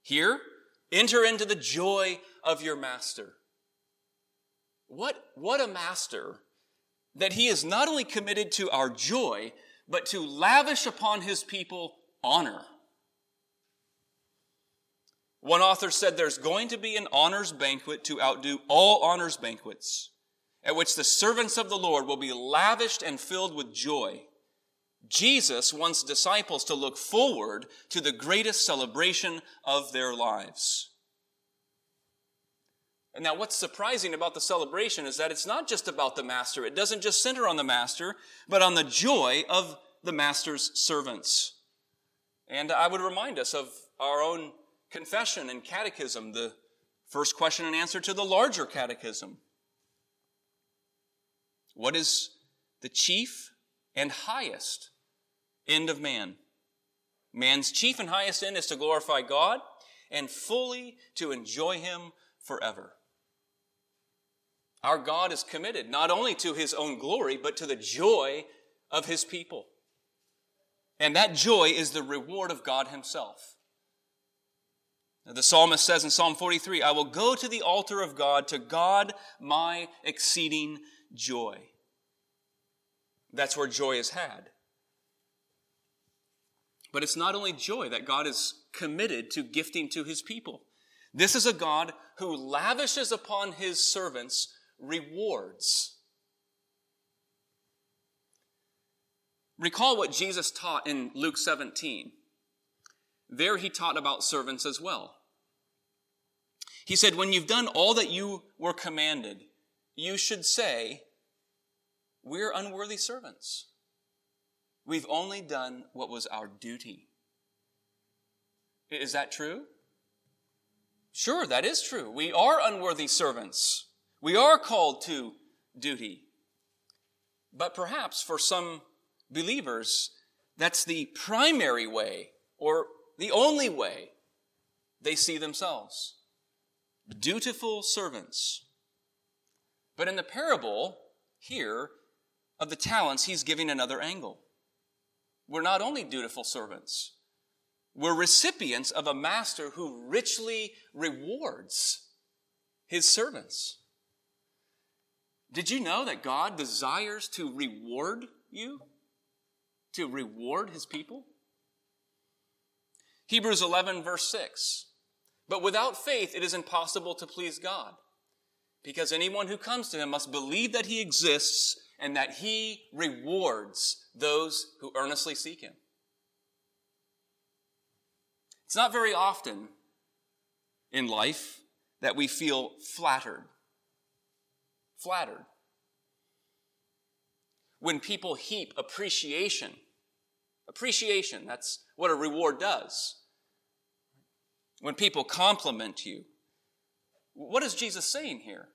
Here, 0.04 0.40
enter 0.92 1.24
into 1.24 1.46
the 1.46 1.56
joy 1.56 2.20
of 2.46 2.62
your 2.62 2.76
master. 2.76 3.34
What, 4.88 5.16
what 5.36 5.60
a 5.60 5.68
master 5.68 6.38
that 7.16 7.34
he 7.34 7.48
is 7.48 7.66
not 7.66 7.88
only 7.88 8.04
committed 8.04 8.52
to 8.54 8.70
our 8.70 8.90
joy, 8.90 9.52
but 9.88 10.06
to 10.08 10.26
lavish 10.26 10.86
upon 10.86 11.22
his 11.22 11.44
people 11.44 11.96
honor. 12.24 12.62
One 15.42 15.62
author 15.62 15.92
said 15.92 16.18
there's 16.18 16.38
going 16.38 16.70
to 16.70 16.78
be 16.78 16.96
an 16.96 17.08
honors 17.12 17.52
banquet 17.52 18.04
to 18.06 18.22
outdo 18.22 18.60
all 18.68 19.04
honors 19.04 19.38
banquets, 19.38 20.10
at 20.64 20.76
which 20.76 20.96
the 20.96 21.04
servants 21.04 21.58
of 21.58 21.70
the 21.70 21.78
Lord 21.78 22.08
will 22.08 22.18
be 22.18 22.34
lavished 22.34 23.04
and 23.04 23.20
filled 23.20 23.56
with 23.56 23.74
joy. 23.74 24.24
Jesus 25.08 25.72
wants 25.72 26.04
disciples 26.04 26.64
to 26.66 26.74
look 26.74 26.98
forward 26.98 27.68
to 27.90 28.02
the 28.02 28.12
greatest 28.12 28.66
celebration 28.66 29.40
of 29.64 29.92
their 29.92 30.16
lives. 30.16 30.95
And 33.16 33.24
now, 33.24 33.34
what's 33.34 33.56
surprising 33.56 34.14
about 34.14 34.34
the 34.34 34.42
celebration 34.42 35.06
is 35.06 35.16
that 35.18 35.32
it's 35.32 35.48
not 35.48 35.70
just 35.70 35.88
about 35.88 36.18
the 36.18 36.24
master. 36.24 36.66
It 36.66 36.76
doesn't 36.76 37.02
just 37.02 37.24
center 37.24 37.48
on 37.48 37.56
the 37.56 37.64
master, 37.64 38.18
but 38.50 38.62
on 38.62 38.76
the 38.76 38.84
joy 38.84 39.44
of 39.50 39.78
the 40.04 40.12
master's 40.12 40.78
servants. 40.78 41.54
And 42.50 42.74
I 42.74 42.90
would 42.90 43.00
remind 43.00 43.40
us 43.40 43.54
of 43.54 43.70
our 44.02 44.22
own 44.22 44.52
confession 44.92 45.50
and 45.50 45.64
catechism, 45.64 46.34
the 46.34 46.52
first 47.08 47.38
question 47.38 47.66
and 47.66 47.74
answer 47.74 48.02
to 48.02 48.14
the 48.14 48.26
larger 48.26 48.66
catechism. 48.66 49.38
What 51.74 51.96
is 51.96 52.32
the 52.82 52.90
chief 52.90 53.52
and 53.96 54.12
highest 54.12 54.90
end 55.70 55.90
of 55.90 56.02
man? 56.02 56.36
Man's 57.34 57.72
chief 57.72 57.98
and 57.98 58.10
highest 58.10 58.44
end 58.44 58.58
is 58.58 58.66
to 58.68 58.76
glorify 58.76 59.22
God 59.22 59.62
and 60.12 60.30
fully 60.30 60.98
to 61.16 61.32
enjoy 61.32 61.80
Him 61.80 62.12
forever. 62.44 62.92
Our 64.86 65.00
God 65.00 65.34
is 65.34 65.44
committed 65.44 65.90
not 65.90 66.12
only 66.12 66.36
to 66.36 66.54
His 66.54 66.72
own 66.72 67.00
glory, 67.00 67.38
but 67.42 67.58
to 67.58 67.66
the 67.66 67.76
joy 67.76 68.46
of 68.92 69.08
His 69.08 69.26
people. 69.26 69.66
And 71.00 71.16
that 71.16 71.34
joy 71.34 71.70
is 71.70 71.90
the 71.90 72.04
reward 72.04 72.52
of 72.52 72.64
God 72.64 72.90
Himself. 72.90 73.56
The 75.26 75.42
psalmist 75.42 75.84
says 75.84 76.04
in 76.04 76.12
Psalm 76.12 76.36
43, 76.36 76.84
I 76.84 76.92
will 76.92 77.06
go 77.06 77.34
to 77.34 77.48
the 77.48 77.64
altar 77.64 78.04
of 78.04 78.16
God, 78.16 78.48
to 78.50 78.60
God 78.60 79.14
my 79.42 79.88
exceeding 80.04 80.78
joy. 81.16 81.58
That's 83.34 83.58
where 83.58 83.68
joy 83.68 83.94
is 83.94 84.12
had. 84.12 84.50
But 86.94 87.02
it's 87.02 87.18
not 87.18 87.34
only 87.34 87.54
joy 87.54 87.90
that 87.90 88.06
God 88.06 88.28
is 88.28 88.54
committed 88.72 89.32
to 89.32 89.42
gifting 89.42 89.90
to 89.90 90.04
his 90.04 90.22
people. 90.22 90.62
This 91.12 91.34
is 91.34 91.48
a 91.48 91.54
God 91.54 91.94
who 92.20 92.36
lavishes 92.36 93.12
upon 93.12 93.54
his 93.54 93.84
servants 93.84 94.54
rewards. 94.80 95.98
Recall 99.58 99.98
what 99.98 100.12
Jesus 100.12 100.52
taught 100.52 100.88
in 100.88 101.12
Luke 101.14 101.38
17. 101.38 102.12
There 103.30 103.58
he 103.58 103.70
taught 103.70 103.98
about 103.98 104.24
servants 104.24 104.66
as 104.66 104.82
well. 104.82 105.16
He 106.86 106.96
said, 106.96 107.16
When 107.16 107.34
you've 107.34 107.48
done 107.48 107.68
all 107.68 107.94
that 107.96 108.12
you 108.12 108.44
were 108.58 108.74
commanded, 108.74 109.44
you 109.96 110.18
should 110.18 110.46
say, 110.46 111.04
We're 112.24 112.52
unworthy 112.54 112.98
servants. 112.98 113.68
We've 114.86 115.08
only 115.10 115.42
done 115.42 115.86
what 115.94 116.10
was 116.10 116.28
our 116.28 116.48
duty. 116.48 117.08
Is 118.92 119.14
that 119.14 119.32
true? 119.32 119.64
Sure, 121.12 121.48
that 121.48 121.66
is 121.66 121.82
true. 121.82 122.12
We 122.12 122.32
are 122.32 122.60
unworthy 122.62 123.08
servants. 123.08 123.88
We 124.26 124.36
are 124.36 124.58
called 124.58 125.04
to 125.04 125.34
duty. 125.78 126.24
But 127.54 127.76
perhaps 127.76 128.24
for 128.24 128.40
some 128.40 128.82
believers, 129.30 130.10
that's 130.58 130.84
the 130.84 131.12
primary 131.14 131.86
way 131.86 132.30
or 132.58 132.88
the 133.20 133.30
only 133.30 133.70
way 133.70 134.10
they 135.00 135.14
see 135.14 135.38
themselves. 135.38 136.16
Dutiful 137.20 137.84
servants. 137.84 138.66
But 139.96 140.08
in 140.08 140.16
the 140.16 140.24
parable 140.24 140.98
here 141.38 141.92
of 142.60 142.72
the 142.72 142.76
talents, 142.76 143.26
he's 143.26 143.44
giving 143.44 143.70
another 143.70 144.02
angle. 144.02 144.40
We're 145.48 145.62
not 145.62 145.84
only 145.84 146.04
dutiful 146.04 146.46
servants, 146.46 147.12
we're 147.94 148.16
recipients 148.16 148.90
of 148.90 149.06
a 149.06 149.14
master 149.14 149.70
who 149.70 150.02
richly 150.10 150.72
rewards 150.96 152.08
his 152.88 153.08
servants. 153.08 153.82
Did 155.56 155.70
you 155.70 155.80
know 155.80 156.04
that 156.04 156.22
God 156.22 156.58
desires 156.58 157.30
to 157.30 157.56
reward 157.56 158.26
you? 158.52 158.82
To 159.94 160.10
reward 160.10 160.72
his 160.72 160.86
people? 160.86 161.24
Hebrews 163.28 163.62
11, 163.62 164.04
verse 164.04 164.30
6. 164.30 164.88
But 165.48 165.62
without 165.62 165.96
faith, 165.96 166.36
it 166.36 166.44
is 166.44 166.54
impossible 166.54 167.16
to 167.16 167.26
please 167.26 167.58
God. 167.58 167.94
Because 168.84 169.14
anyone 169.14 169.48
who 169.48 169.56
comes 169.56 169.88
to 169.90 169.98
him 169.98 170.10
must 170.10 170.30
believe 170.30 170.74
that 170.74 170.88
he 170.88 171.00
exists 171.00 171.80
and 172.02 172.18
that 172.18 172.34
he 172.34 172.82
rewards 172.94 174.10
those 174.14 174.74
who 174.82 174.92
earnestly 174.94 175.36
seek 175.36 175.62
him. 175.62 175.74
It's 178.66 178.76
not 178.76 178.92
very 178.92 179.14
often 179.14 179.70
in 180.92 181.08
life 181.08 181.62
that 182.02 182.18
we 182.18 182.28
feel 182.28 182.72
flattered. 182.94 183.46
Flattered. 185.06 185.46
When 187.78 188.00
people 188.00 188.34
heap 188.34 188.74
appreciation, 188.76 189.70
appreciation, 190.68 191.46
that's 191.46 191.84
what 191.96 192.10
a 192.10 192.16
reward 192.16 192.60
does. 192.60 193.18
When 194.82 194.96
people 194.96 195.24
compliment 195.24 196.08
you, 196.08 196.24
what 197.36 197.62
is 197.62 197.76
Jesus 197.76 198.04
saying 198.04 198.40
here? 198.46 198.70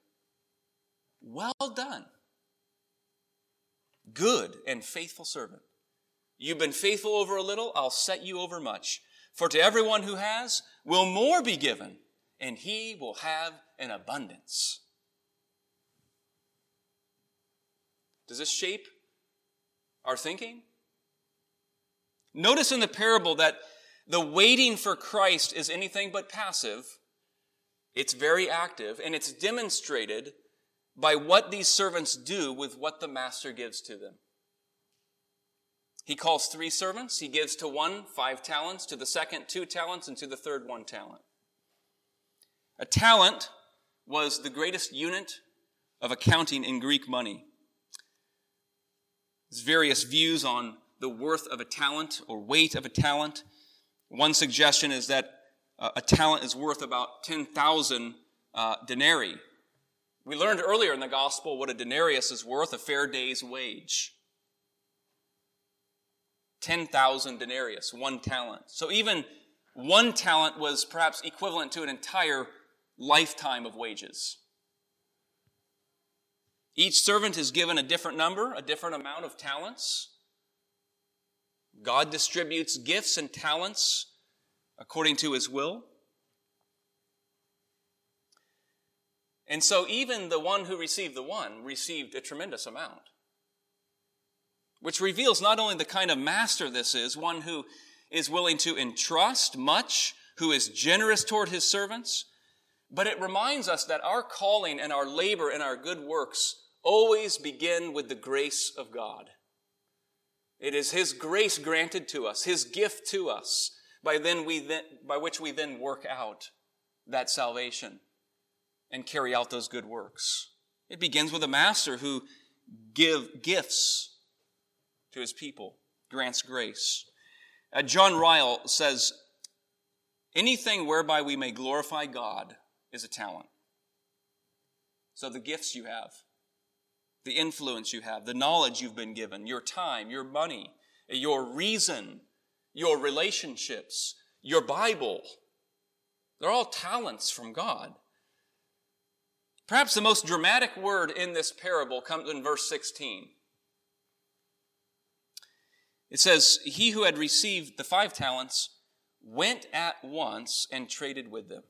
Well 1.20 1.74
done, 1.74 2.04
good 4.14 4.54
and 4.68 4.84
faithful 4.84 5.24
servant. 5.24 5.62
You've 6.38 6.58
been 6.58 6.70
faithful 6.70 7.16
over 7.16 7.34
a 7.34 7.42
little, 7.42 7.72
I'll 7.74 7.90
set 7.90 8.24
you 8.24 8.38
over 8.38 8.60
much. 8.60 9.02
For 9.34 9.48
to 9.48 9.58
everyone 9.58 10.04
who 10.04 10.14
has, 10.14 10.62
will 10.84 11.06
more 11.06 11.42
be 11.42 11.56
given, 11.56 11.96
and 12.38 12.56
he 12.56 12.96
will 13.00 13.14
have 13.14 13.54
an 13.80 13.90
abundance. 13.90 14.82
Does 18.30 18.38
this 18.38 18.48
shape 18.48 18.86
our 20.04 20.16
thinking? 20.16 20.62
Notice 22.32 22.70
in 22.70 22.78
the 22.78 22.86
parable 22.86 23.34
that 23.34 23.56
the 24.06 24.20
waiting 24.20 24.76
for 24.76 24.94
Christ 24.94 25.52
is 25.52 25.68
anything 25.68 26.10
but 26.12 26.28
passive. 26.28 26.84
It's 27.92 28.12
very 28.12 28.48
active, 28.48 29.00
and 29.04 29.16
it's 29.16 29.32
demonstrated 29.32 30.30
by 30.96 31.16
what 31.16 31.50
these 31.50 31.66
servants 31.66 32.16
do 32.16 32.52
with 32.52 32.78
what 32.78 33.00
the 33.00 33.08
master 33.08 33.50
gives 33.50 33.80
to 33.80 33.96
them. 33.96 34.14
He 36.04 36.14
calls 36.14 36.46
three 36.46 36.70
servants. 36.70 37.18
He 37.18 37.26
gives 37.26 37.56
to 37.56 37.66
one 37.66 38.04
five 38.14 38.44
talents, 38.44 38.86
to 38.86 38.96
the 38.96 39.06
second 39.06 39.46
two 39.48 39.66
talents, 39.66 40.06
and 40.06 40.16
to 40.18 40.28
the 40.28 40.36
third 40.36 40.68
one 40.68 40.84
talent. 40.84 41.22
A 42.78 42.84
talent 42.84 43.50
was 44.06 44.42
the 44.42 44.50
greatest 44.50 44.92
unit 44.92 45.32
of 46.00 46.12
accounting 46.12 46.62
in 46.62 46.78
Greek 46.78 47.08
money. 47.08 47.46
There's 49.50 49.62
various 49.62 50.04
views 50.04 50.44
on 50.44 50.76
the 51.00 51.08
worth 51.08 51.46
of 51.48 51.60
a 51.60 51.64
talent 51.64 52.20
or 52.28 52.38
weight 52.38 52.74
of 52.74 52.84
a 52.84 52.88
talent. 52.88 53.42
One 54.08 54.34
suggestion 54.34 54.92
is 54.92 55.08
that 55.08 55.32
uh, 55.78 55.90
a 55.96 56.00
talent 56.00 56.44
is 56.44 56.54
worth 56.54 56.82
about 56.82 57.24
10,000 57.24 58.14
uh, 58.54 58.76
denarii. 58.86 59.36
We 60.24 60.36
learned 60.36 60.60
earlier 60.60 60.92
in 60.92 61.00
the 61.00 61.08
gospel 61.08 61.58
what 61.58 61.70
a 61.70 61.74
denarius 61.74 62.30
is 62.30 62.44
worth, 62.44 62.72
a 62.72 62.78
fair 62.78 63.06
day's 63.06 63.42
wage. 63.42 64.12
10,000 66.60 67.38
denarius, 67.38 67.92
one 67.94 68.20
talent. 68.20 68.62
So 68.66 68.92
even 68.92 69.24
one 69.74 70.12
talent 70.12 70.58
was 70.58 70.84
perhaps 70.84 71.22
equivalent 71.22 71.72
to 71.72 71.82
an 71.82 71.88
entire 71.88 72.46
lifetime 72.98 73.64
of 73.64 73.74
wages. 73.76 74.36
Each 76.80 77.02
servant 77.02 77.36
is 77.36 77.50
given 77.50 77.76
a 77.76 77.82
different 77.82 78.16
number, 78.16 78.54
a 78.54 78.62
different 78.62 78.94
amount 78.94 79.26
of 79.26 79.36
talents. 79.36 80.08
God 81.82 82.10
distributes 82.10 82.78
gifts 82.78 83.18
and 83.18 83.30
talents 83.30 84.06
according 84.78 85.16
to 85.16 85.34
his 85.34 85.46
will. 85.46 85.84
And 89.46 89.62
so 89.62 89.84
even 89.90 90.30
the 90.30 90.40
one 90.40 90.64
who 90.64 90.78
received 90.78 91.14
the 91.14 91.22
one 91.22 91.64
received 91.64 92.14
a 92.14 92.20
tremendous 92.22 92.64
amount, 92.64 93.02
which 94.80 95.02
reveals 95.02 95.42
not 95.42 95.58
only 95.58 95.74
the 95.74 95.84
kind 95.84 96.10
of 96.10 96.16
master 96.16 96.70
this 96.70 96.94
is, 96.94 97.14
one 97.14 97.42
who 97.42 97.66
is 98.10 98.30
willing 98.30 98.56
to 98.56 98.78
entrust 98.78 99.54
much, 99.54 100.14
who 100.38 100.50
is 100.50 100.70
generous 100.70 101.24
toward 101.24 101.50
his 101.50 101.70
servants, 101.70 102.24
but 102.90 103.06
it 103.06 103.20
reminds 103.20 103.68
us 103.68 103.84
that 103.84 104.02
our 104.02 104.22
calling 104.22 104.80
and 104.80 104.94
our 104.94 105.06
labor 105.06 105.50
and 105.50 105.62
our 105.62 105.76
good 105.76 106.00
works 106.00 106.56
always 106.82 107.38
begin 107.38 107.92
with 107.92 108.08
the 108.08 108.14
grace 108.14 108.72
of 108.76 108.90
God. 108.90 109.30
It 110.58 110.74
is 110.74 110.90
His 110.90 111.12
grace 111.12 111.58
granted 111.58 112.08
to 112.08 112.26
us, 112.26 112.44
His 112.44 112.64
gift 112.64 113.08
to 113.10 113.28
us, 113.28 113.72
by, 114.02 114.18
then 114.18 114.44
we 114.44 114.60
then, 114.60 114.82
by 115.06 115.16
which 115.16 115.40
we 115.40 115.52
then 115.52 115.78
work 115.78 116.06
out 116.08 116.50
that 117.06 117.30
salvation 117.30 118.00
and 118.90 119.06
carry 119.06 119.34
out 119.34 119.50
those 119.50 119.68
good 119.68 119.84
works. 119.84 120.50
It 120.88 121.00
begins 121.00 121.32
with 121.32 121.42
a 121.42 121.48
master 121.48 121.98
who 121.98 122.22
give 122.94 123.42
gifts 123.42 124.16
to 125.12 125.20
his 125.20 125.32
people, 125.32 125.76
grants 126.10 126.42
grace. 126.42 127.04
Uh, 127.72 127.82
John 127.82 128.18
Ryle 128.18 128.60
says, 128.66 129.12
anything 130.34 130.86
whereby 130.86 131.22
we 131.22 131.36
may 131.36 131.52
glorify 131.52 132.06
God 132.06 132.56
is 132.92 133.04
a 133.04 133.08
talent. 133.08 133.46
So 135.14 135.28
the 135.28 135.40
gifts 135.40 135.74
you 135.74 135.84
have, 135.84 136.10
the 137.24 137.32
influence 137.32 137.92
you 137.92 138.00
have, 138.00 138.24
the 138.24 138.34
knowledge 138.34 138.80
you've 138.80 138.96
been 138.96 139.14
given, 139.14 139.46
your 139.46 139.60
time, 139.60 140.10
your 140.10 140.24
money, 140.24 140.72
your 141.08 141.44
reason, 141.44 142.20
your 142.72 142.98
relationships, 142.98 144.14
your 144.42 144.62
Bible, 144.62 145.22
they're 146.40 146.50
all 146.50 146.64
talents 146.64 147.30
from 147.30 147.52
God. 147.52 147.92
Perhaps 149.66 149.94
the 149.94 150.00
most 150.00 150.26
dramatic 150.26 150.76
word 150.76 151.10
in 151.10 151.32
this 151.32 151.52
parable 151.52 152.00
comes 152.00 152.28
in 152.28 152.42
verse 152.42 152.68
16. 152.68 153.28
It 156.10 156.18
says, 156.18 156.58
He 156.64 156.90
who 156.90 157.04
had 157.04 157.16
received 157.16 157.76
the 157.76 157.84
five 157.84 158.12
talents 158.12 158.70
went 159.22 159.66
at 159.72 159.96
once 160.02 160.66
and 160.72 160.88
traded 160.88 161.30
with 161.30 161.48
them. 161.48 161.62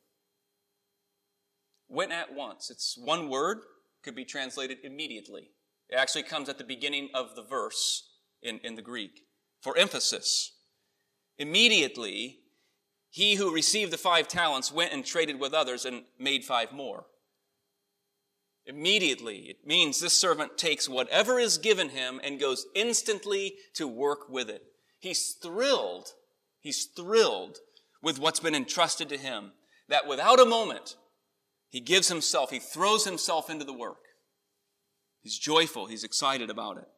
Went 1.89 2.13
at 2.13 2.33
once. 2.33 2.71
It's 2.71 2.97
one 2.97 3.29
word, 3.29 3.59
could 4.03 4.15
be 4.15 4.25
translated 4.25 4.79
immediately. 4.83 5.51
It 5.89 5.97
actually 5.97 6.23
comes 6.23 6.49
at 6.49 6.59
the 6.59 6.65
beginning 6.65 7.11
of 7.15 7.35
the 7.35 7.43
verse 7.43 8.09
in, 8.43 8.59
in 8.63 8.75
the 8.75 8.83
Greek 8.83 9.23
for 9.61 9.77
emphasis. 9.77 10.53
Immediately, 11.39 12.39
he 13.11 13.35
who 13.35 13.55
received 13.55 13.93
the 13.93 13.99
five 13.99 14.29
talents 14.29 14.73
went 14.73 14.93
and 14.93 15.05
traded 15.05 15.41
with 15.41 15.53
others 15.53 15.85
and 15.85 16.05
made 16.19 16.45
five 16.45 16.73
more. 16.73 17.07
Immediately. 18.67 19.39
It 19.49 19.67
means 19.67 19.99
this 19.99 20.17
servant 20.17 20.57
takes 20.57 20.89
whatever 20.89 21.39
is 21.39 21.59
given 21.59 21.89
him 21.89 22.21
and 22.23 22.39
goes 22.39 22.67
instantly 22.75 23.55
to 23.75 23.89
work 23.89 24.29
with 24.29 24.49
it. 24.49 24.63
He's 25.01 25.33
thrilled. 25.33 26.13
He's 26.61 26.85
thrilled 26.85 27.59
with 28.03 28.19
what's 28.19 28.41
been 28.41 28.55
entrusted 28.55 29.09
to 29.09 29.17
him. 29.17 29.53
That 29.89 30.07
without 30.07 30.39
a 30.39 30.45
moment, 30.45 30.95
he 31.71 31.81
gives 31.81 32.09
himself, 32.09 32.51
he 32.51 32.59
throws 32.59 33.05
himself 33.05 33.49
into 33.49 33.65
the 33.65 33.73
work. 33.73 34.03
He's 35.23 35.39
joyful. 35.39 35.87
He's 35.87 36.05
excited 36.05 36.51
about 36.51 36.79
it. 36.79 36.89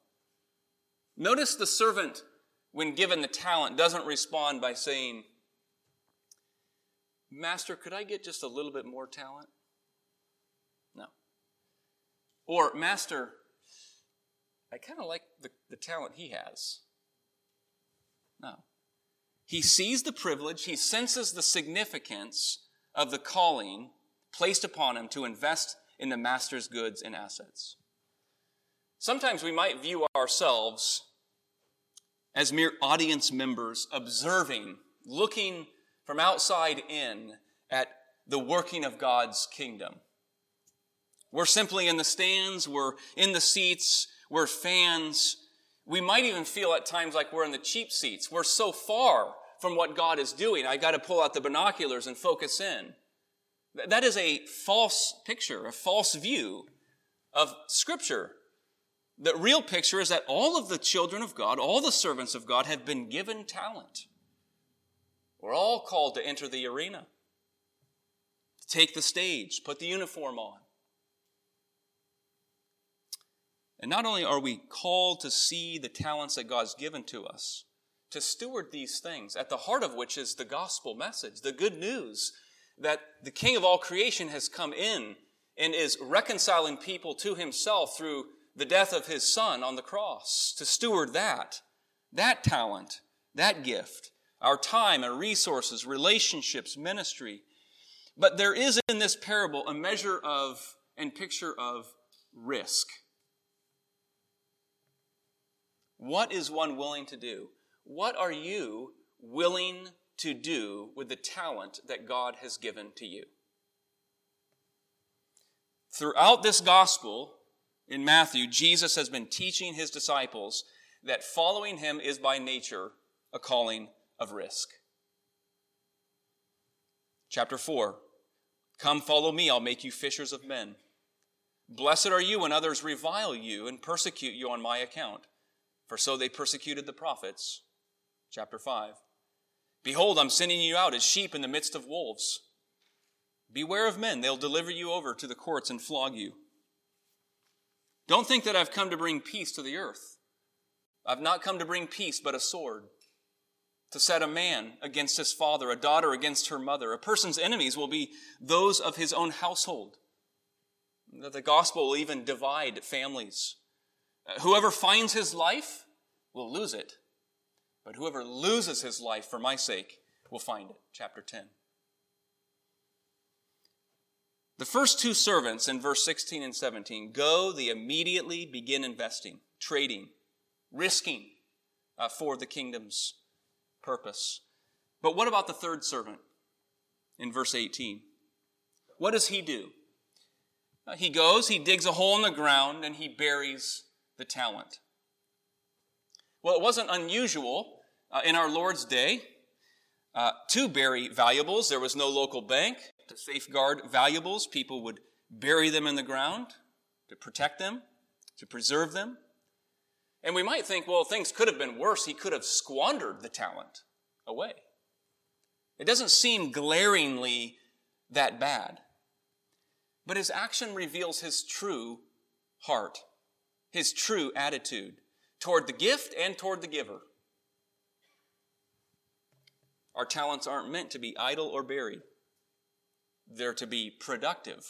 Notice 1.16 1.54
the 1.54 1.66
servant, 1.66 2.22
when 2.72 2.94
given 2.94 3.20
the 3.20 3.28
talent, 3.28 3.76
doesn't 3.76 4.06
respond 4.06 4.62
by 4.62 4.72
saying, 4.72 5.24
Master, 7.30 7.76
could 7.76 7.92
I 7.92 8.04
get 8.04 8.24
just 8.24 8.42
a 8.42 8.48
little 8.48 8.72
bit 8.72 8.86
more 8.86 9.06
talent? 9.06 9.48
No. 10.94 11.06
Or, 12.46 12.72
Master, 12.74 13.30
I 14.72 14.78
kind 14.78 14.98
of 14.98 15.06
like 15.06 15.22
the, 15.40 15.50
the 15.68 15.76
talent 15.76 16.14
he 16.16 16.30
has. 16.30 16.80
No. 18.40 18.64
He 19.44 19.60
sees 19.60 20.02
the 20.02 20.12
privilege, 20.12 20.64
he 20.64 20.76
senses 20.76 21.32
the 21.32 21.42
significance 21.42 22.66
of 22.94 23.10
the 23.10 23.18
calling 23.18 23.90
placed 24.32 24.64
upon 24.64 24.96
him 24.96 25.08
to 25.08 25.24
invest 25.24 25.76
in 25.98 26.08
the 26.08 26.16
master's 26.16 26.68
goods 26.68 27.02
and 27.02 27.14
assets. 27.14 27.76
Sometimes 28.98 29.42
we 29.42 29.52
might 29.52 29.82
view 29.82 30.06
ourselves 30.16 31.02
as 32.34 32.52
mere 32.52 32.72
audience 32.80 33.32
members 33.32 33.86
observing, 33.92 34.76
looking 35.04 35.66
from 36.04 36.18
outside 36.18 36.82
in 36.88 37.32
at 37.70 37.88
the 38.26 38.38
working 38.38 38.84
of 38.84 38.98
God's 38.98 39.46
kingdom. 39.52 39.94
We're 41.30 41.46
simply 41.46 41.88
in 41.88 41.96
the 41.96 42.04
stands, 42.04 42.68
we're 42.68 42.92
in 43.16 43.32
the 43.32 43.40
seats, 43.40 44.08
we're 44.30 44.46
fans. 44.46 45.36
We 45.84 46.00
might 46.00 46.24
even 46.24 46.44
feel 46.44 46.72
at 46.72 46.86
times 46.86 47.14
like 47.14 47.32
we're 47.32 47.44
in 47.44 47.52
the 47.52 47.58
cheap 47.58 47.90
seats. 47.90 48.30
We're 48.30 48.44
so 48.44 48.70
far 48.72 49.34
from 49.60 49.76
what 49.76 49.96
God 49.96 50.18
is 50.18 50.32
doing. 50.32 50.66
I 50.66 50.76
got 50.76 50.92
to 50.92 50.98
pull 50.98 51.22
out 51.22 51.34
the 51.34 51.40
binoculars 51.40 52.06
and 52.06 52.16
focus 52.16 52.60
in. 52.60 52.94
That 53.74 54.04
is 54.04 54.16
a 54.16 54.44
false 54.46 55.14
picture, 55.24 55.66
a 55.66 55.72
false 55.72 56.14
view 56.14 56.66
of 57.32 57.54
Scripture. 57.68 58.32
The 59.18 59.34
real 59.34 59.62
picture 59.62 60.00
is 60.00 60.10
that 60.10 60.24
all 60.26 60.58
of 60.58 60.68
the 60.68 60.78
children 60.78 61.22
of 61.22 61.34
God, 61.34 61.58
all 61.58 61.80
the 61.80 61.92
servants 61.92 62.34
of 62.34 62.46
God, 62.46 62.66
have 62.66 62.84
been 62.84 63.08
given 63.08 63.44
talent. 63.44 64.06
We're 65.40 65.54
all 65.54 65.80
called 65.80 66.14
to 66.16 66.26
enter 66.26 66.48
the 66.48 66.66
arena, 66.66 67.06
to 68.60 68.68
take 68.68 68.94
the 68.94 69.02
stage, 69.02 69.62
put 69.64 69.78
the 69.78 69.86
uniform 69.86 70.38
on. 70.38 70.58
And 73.80 73.90
not 73.90 74.06
only 74.06 74.22
are 74.22 74.38
we 74.38 74.60
called 74.68 75.20
to 75.20 75.30
see 75.30 75.78
the 75.78 75.88
talents 75.88 76.36
that 76.36 76.46
God's 76.46 76.74
given 76.74 77.02
to 77.04 77.24
us, 77.24 77.64
to 78.12 78.20
steward 78.20 78.66
these 78.70 79.00
things, 79.00 79.34
at 79.34 79.48
the 79.48 79.56
heart 79.56 79.82
of 79.82 79.94
which 79.94 80.16
is 80.16 80.34
the 80.34 80.44
gospel 80.44 80.94
message, 80.94 81.40
the 81.40 81.50
good 81.50 81.78
news 81.78 82.32
that 82.82 83.00
the 83.22 83.30
King 83.30 83.56
of 83.56 83.64
all 83.64 83.78
creation 83.78 84.28
has 84.28 84.48
come 84.48 84.72
in 84.72 85.16
and 85.58 85.74
is 85.74 85.98
reconciling 86.00 86.76
people 86.76 87.14
to 87.14 87.34
himself 87.34 87.96
through 87.96 88.24
the 88.54 88.64
death 88.64 88.92
of 88.92 89.06
his 89.06 89.32
son 89.32 89.62
on 89.62 89.76
the 89.76 89.82
cross, 89.82 90.54
to 90.58 90.64
steward 90.64 91.12
that, 91.14 91.60
that 92.12 92.44
talent, 92.44 93.00
that 93.34 93.64
gift, 93.64 94.10
our 94.40 94.58
time 94.58 95.04
and 95.04 95.18
resources, 95.18 95.86
relationships, 95.86 96.76
ministry. 96.76 97.40
But 98.16 98.36
there 98.36 98.54
is 98.54 98.80
in 98.88 98.98
this 98.98 99.16
parable 99.16 99.66
a 99.66 99.74
measure 99.74 100.20
of 100.22 100.74
and 100.96 101.14
picture 101.14 101.54
of 101.58 101.86
risk. 102.34 102.88
What 105.96 106.32
is 106.32 106.50
one 106.50 106.76
willing 106.76 107.06
to 107.06 107.16
do? 107.16 107.48
What 107.84 108.16
are 108.16 108.32
you 108.32 108.92
willing 109.20 109.88
to 110.18 110.34
do 110.34 110.90
with 110.96 111.08
the 111.08 111.16
talent 111.16 111.80
that 111.88 112.06
God 112.06 112.36
has 112.42 112.56
given 112.56 112.92
to 112.96 113.06
you? 113.06 113.24
Throughout 115.92 116.42
this 116.42 116.60
gospel 116.60 117.34
in 117.86 118.04
Matthew, 118.04 118.46
Jesus 118.46 118.96
has 118.96 119.08
been 119.08 119.26
teaching 119.26 119.74
his 119.74 119.90
disciples 119.90 120.64
that 121.04 121.24
following 121.24 121.78
him 121.78 122.00
is 122.00 122.18
by 122.18 122.38
nature 122.38 122.92
a 123.32 123.38
calling 123.38 123.88
of 124.18 124.32
risk. 124.32 124.68
Chapter 127.28 127.58
4 127.58 127.96
Come 128.78 129.00
follow 129.00 129.32
me, 129.32 129.48
I'll 129.48 129.60
make 129.60 129.84
you 129.84 129.92
fishers 129.92 130.32
of 130.32 130.46
men. 130.46 130.76
Blessed 131.68 132.08
are 132.08 132.20
you 132.20 132.40
when 132.40 132.52
others 132.52 132.82
revile 132.82 133.34
you 133.34 133.66
and 133.66 133.80
persecute 133.80 134.34
you 134.34 134.50
on 134.50 134.60
my 134.60 134.78
account 134.78 135.26
for 135.92 135.98
so 135.98 136.16
they 136.16 136.28
persecuted 136.28 136.86
the 136.86 136.92
prophets. 136.94 137.64
Chapter 138.30 138.58
5. 138.58 138.94
Behold, 139.84 140.18
I'm 140.18 140.30
sending 140.30 140.60
you 140.60 140.76
out 140.76 140.94
as 140.94 141.02
sheep 141.02 141.34
in 141.34 141.42
the 141.42 141.48
midst 141.48 141.74
of 141.74 141.86
wolves. 141.86 142.40
Beware 143.52 143.88
of 143.88 143.98
men, 143.98 144.20
they'll 144.20 144.36
deliver 144.36 144.70
you 144.70 144.92
over 144.92 145.14
to 145.14 145.26
the 145.26 145.34
courts 145.34 145.70
and 145.70 145.80
flog 145.80 146.14
you. 146.14 146.32
Don't 148.08 148.26
think 148.26 148.44
that 148.44 148.56
I've 148.56 148.70
come 148.70 148.90
to 148.90 148.96
bring 148.96 149.20
peace 149.20 149.52
to 149.52 149.62
the 149.62 149.76
earth. 149.76 150.16
I've 151.06 151.20
not 151.20 151.42
come 151.42 151.58
to 151.58 151.64
bring 151.64 151.86
peace, 151.86 152.20
but 152.20 152.34
a 152.34 152.40
sword. 152.40 152.84
To 153.90 154.00
set 154.00 154.22
a 154.22 154.26
man 154.26 154.72
against 154.80 155.18
his 155.18 155.32
father, 155.32 155.70
a 155.70 155.76
daughter 155.76 156.12
against 156.12 156.48
her 156.48 156.58
mother. 156.58 156.92
A 156.92 156.98
person's 156.98 157.38
enemies 157.38 157.76
will 157.76 157.88
be 157.88 158.12
those 158.40 158.80
of 158.80 158.96
his 158.96 159.12
own 159.12 159.30
household. 159.30 159.96
That 161.20 161.32
the 161.32 161.42
gospel 161.42 161.88
will 161.88 161.96
even 161.96 162.24
divide 162.24 162.82
families. 162.84 163.56
Whoever 164.40 164.70
finds 164.70 165.12
his 165.12 165.34
life 165.34 165.84
will 166.32 166.50
lose 166.50 166.72
it, 166.72 166.94
but 167.84 167.96
whoever 167.96 168.24
loses 168.24 168.82
his 168.82 169.00
life 169.00 169.26
for 169.26 169.38
my 169.38 169.56
sake 169.56 169.98
will 170.30 170.38
find 170.38 170.70
it. 170.70 170.76
Chapter 170.92 171.20
10. 171.20 171.44
The 174.58 174.64
first 174.64 175.00
two 175.00 175.14
servants 175.14 175.66
in 175.66 175.80
verse 175.80 176.04
16 176.04 176.42
and 176.42 176.54
17 176.54 177.12
go, 177.12 177.52
they 177.52 177.68
immediately 177.68 178.46
begin 178.46 178.84
investing, 178.84 179.40
trading, 179.58 180.08
risking 180.70 181.30
uh, 181.98 182.08
for 182.08 182.36
the 182.36 182.46
kingdom's 182.46 183.14
purpose. 183.82 184.40
But 185.02 185.16
what 185.16 185.28
about 185.28 185.48
the 185.48 185.52
third 185.52 185.84
servant 185.84 186.18
in 187.18 187.32
verse 187.32 187.54
18? 187.54 188.00
What 188.98 189.10
does 189.10 189.28
he 189.28 189.42
do? 189.42 189.70
Uh, 190.86 190.94
he 190.94 191.10
goes, 191.10 191.48
he 191.48 191.58
digs 191.58 191.86
a 191.86 191.92
hole 191.92 192.16
in 192.16 192.22
the 192.22 192.30
ground, 192.30 192.84
and 192.84 192.96
he 192.96 193.08
buries 193.08 193.84
the 194.16 194.24
talent. 194.24 194.78
Well, 196.42 196.56
it 196.56 196.62
wasn't 196.62 196.90
unusual 196.90 197.78
uh, 198.10 198.20
in 198.24 198.34
our 198.34 198.50
Lord's 198.50 198.84
day 198.84 199.22
uh, 200.14 200.32
to 200.50 200.68
bury 200.68 201.08
valuables. 201.08 201.68
There 201.68 201.80
was 201.80 201.96
no 201.96 202.08
local 202.08 202.42
bank 202.42 202.78
to 203.08 203.16
safeguard 203.16 203.82
valuables. 203.90 204.46
People 204.46 204.82
would 204.82 205.00
bury 205.30 205.70
them 205.70 205.86
in 205.86 205.96
the 205.96 206.02
ground 206.02 206.48
to 207.08 207.16
protect 207.16 207.58
them, 207.58 207.82
to 208.38 208.46
preserve 208.46 208.92
them. 208.92 209.18
And 210.24 210.34
we 210.34 210.42
might 210.42 210.66
think, 210.66 210.86
well, 210.86 211.04
things 211.04 211.32
could 211.32 211.48
have 211.48 211.58
been 211.58 211.78
worse. 211.78 212.04
He 212.04 212.14
could 212.14 212.32
have 212.32 212.44
squandered 212.44 213.22
the 213.22 213.28
talent 213.28 213.82
away. 214.26 214.52
It 215.78 215.86
doesn't 215.86 216.10
seem 216.10 216.52
glaringly 216.52 217.56
that 218.10 218.38
bad. 218.38 218.78
But 220.06 220.16
his 220.16 220.30
action 220.30 220.74
reveals 220.74 221.20
his 221.20 221.44
true 221.44 222.00
heart 222.62 222.98
his 223.72 223.92
true 223.92 224.30
attitude 224.36 224.96
toward 225.42 225.66
the 225.66 225.72
gift 225.72 226.14
and 226.18 226.38
toward 226.38 226.60
the 226.60 226.68
giver. 226.68 227.00
Our 229.94 230.06
talents 230.06 230.46
aren't 230.46 230.70
meant 230.70 230.90
to 230.92 231.00
be 231.00 231.16
idle 231.18 231.48
or 231.48 231.64
buried, 231.64 232.00
they're 233.28 233.54
to 233.54 233.66
be 233.66 233.90
productive. 233.90 234.64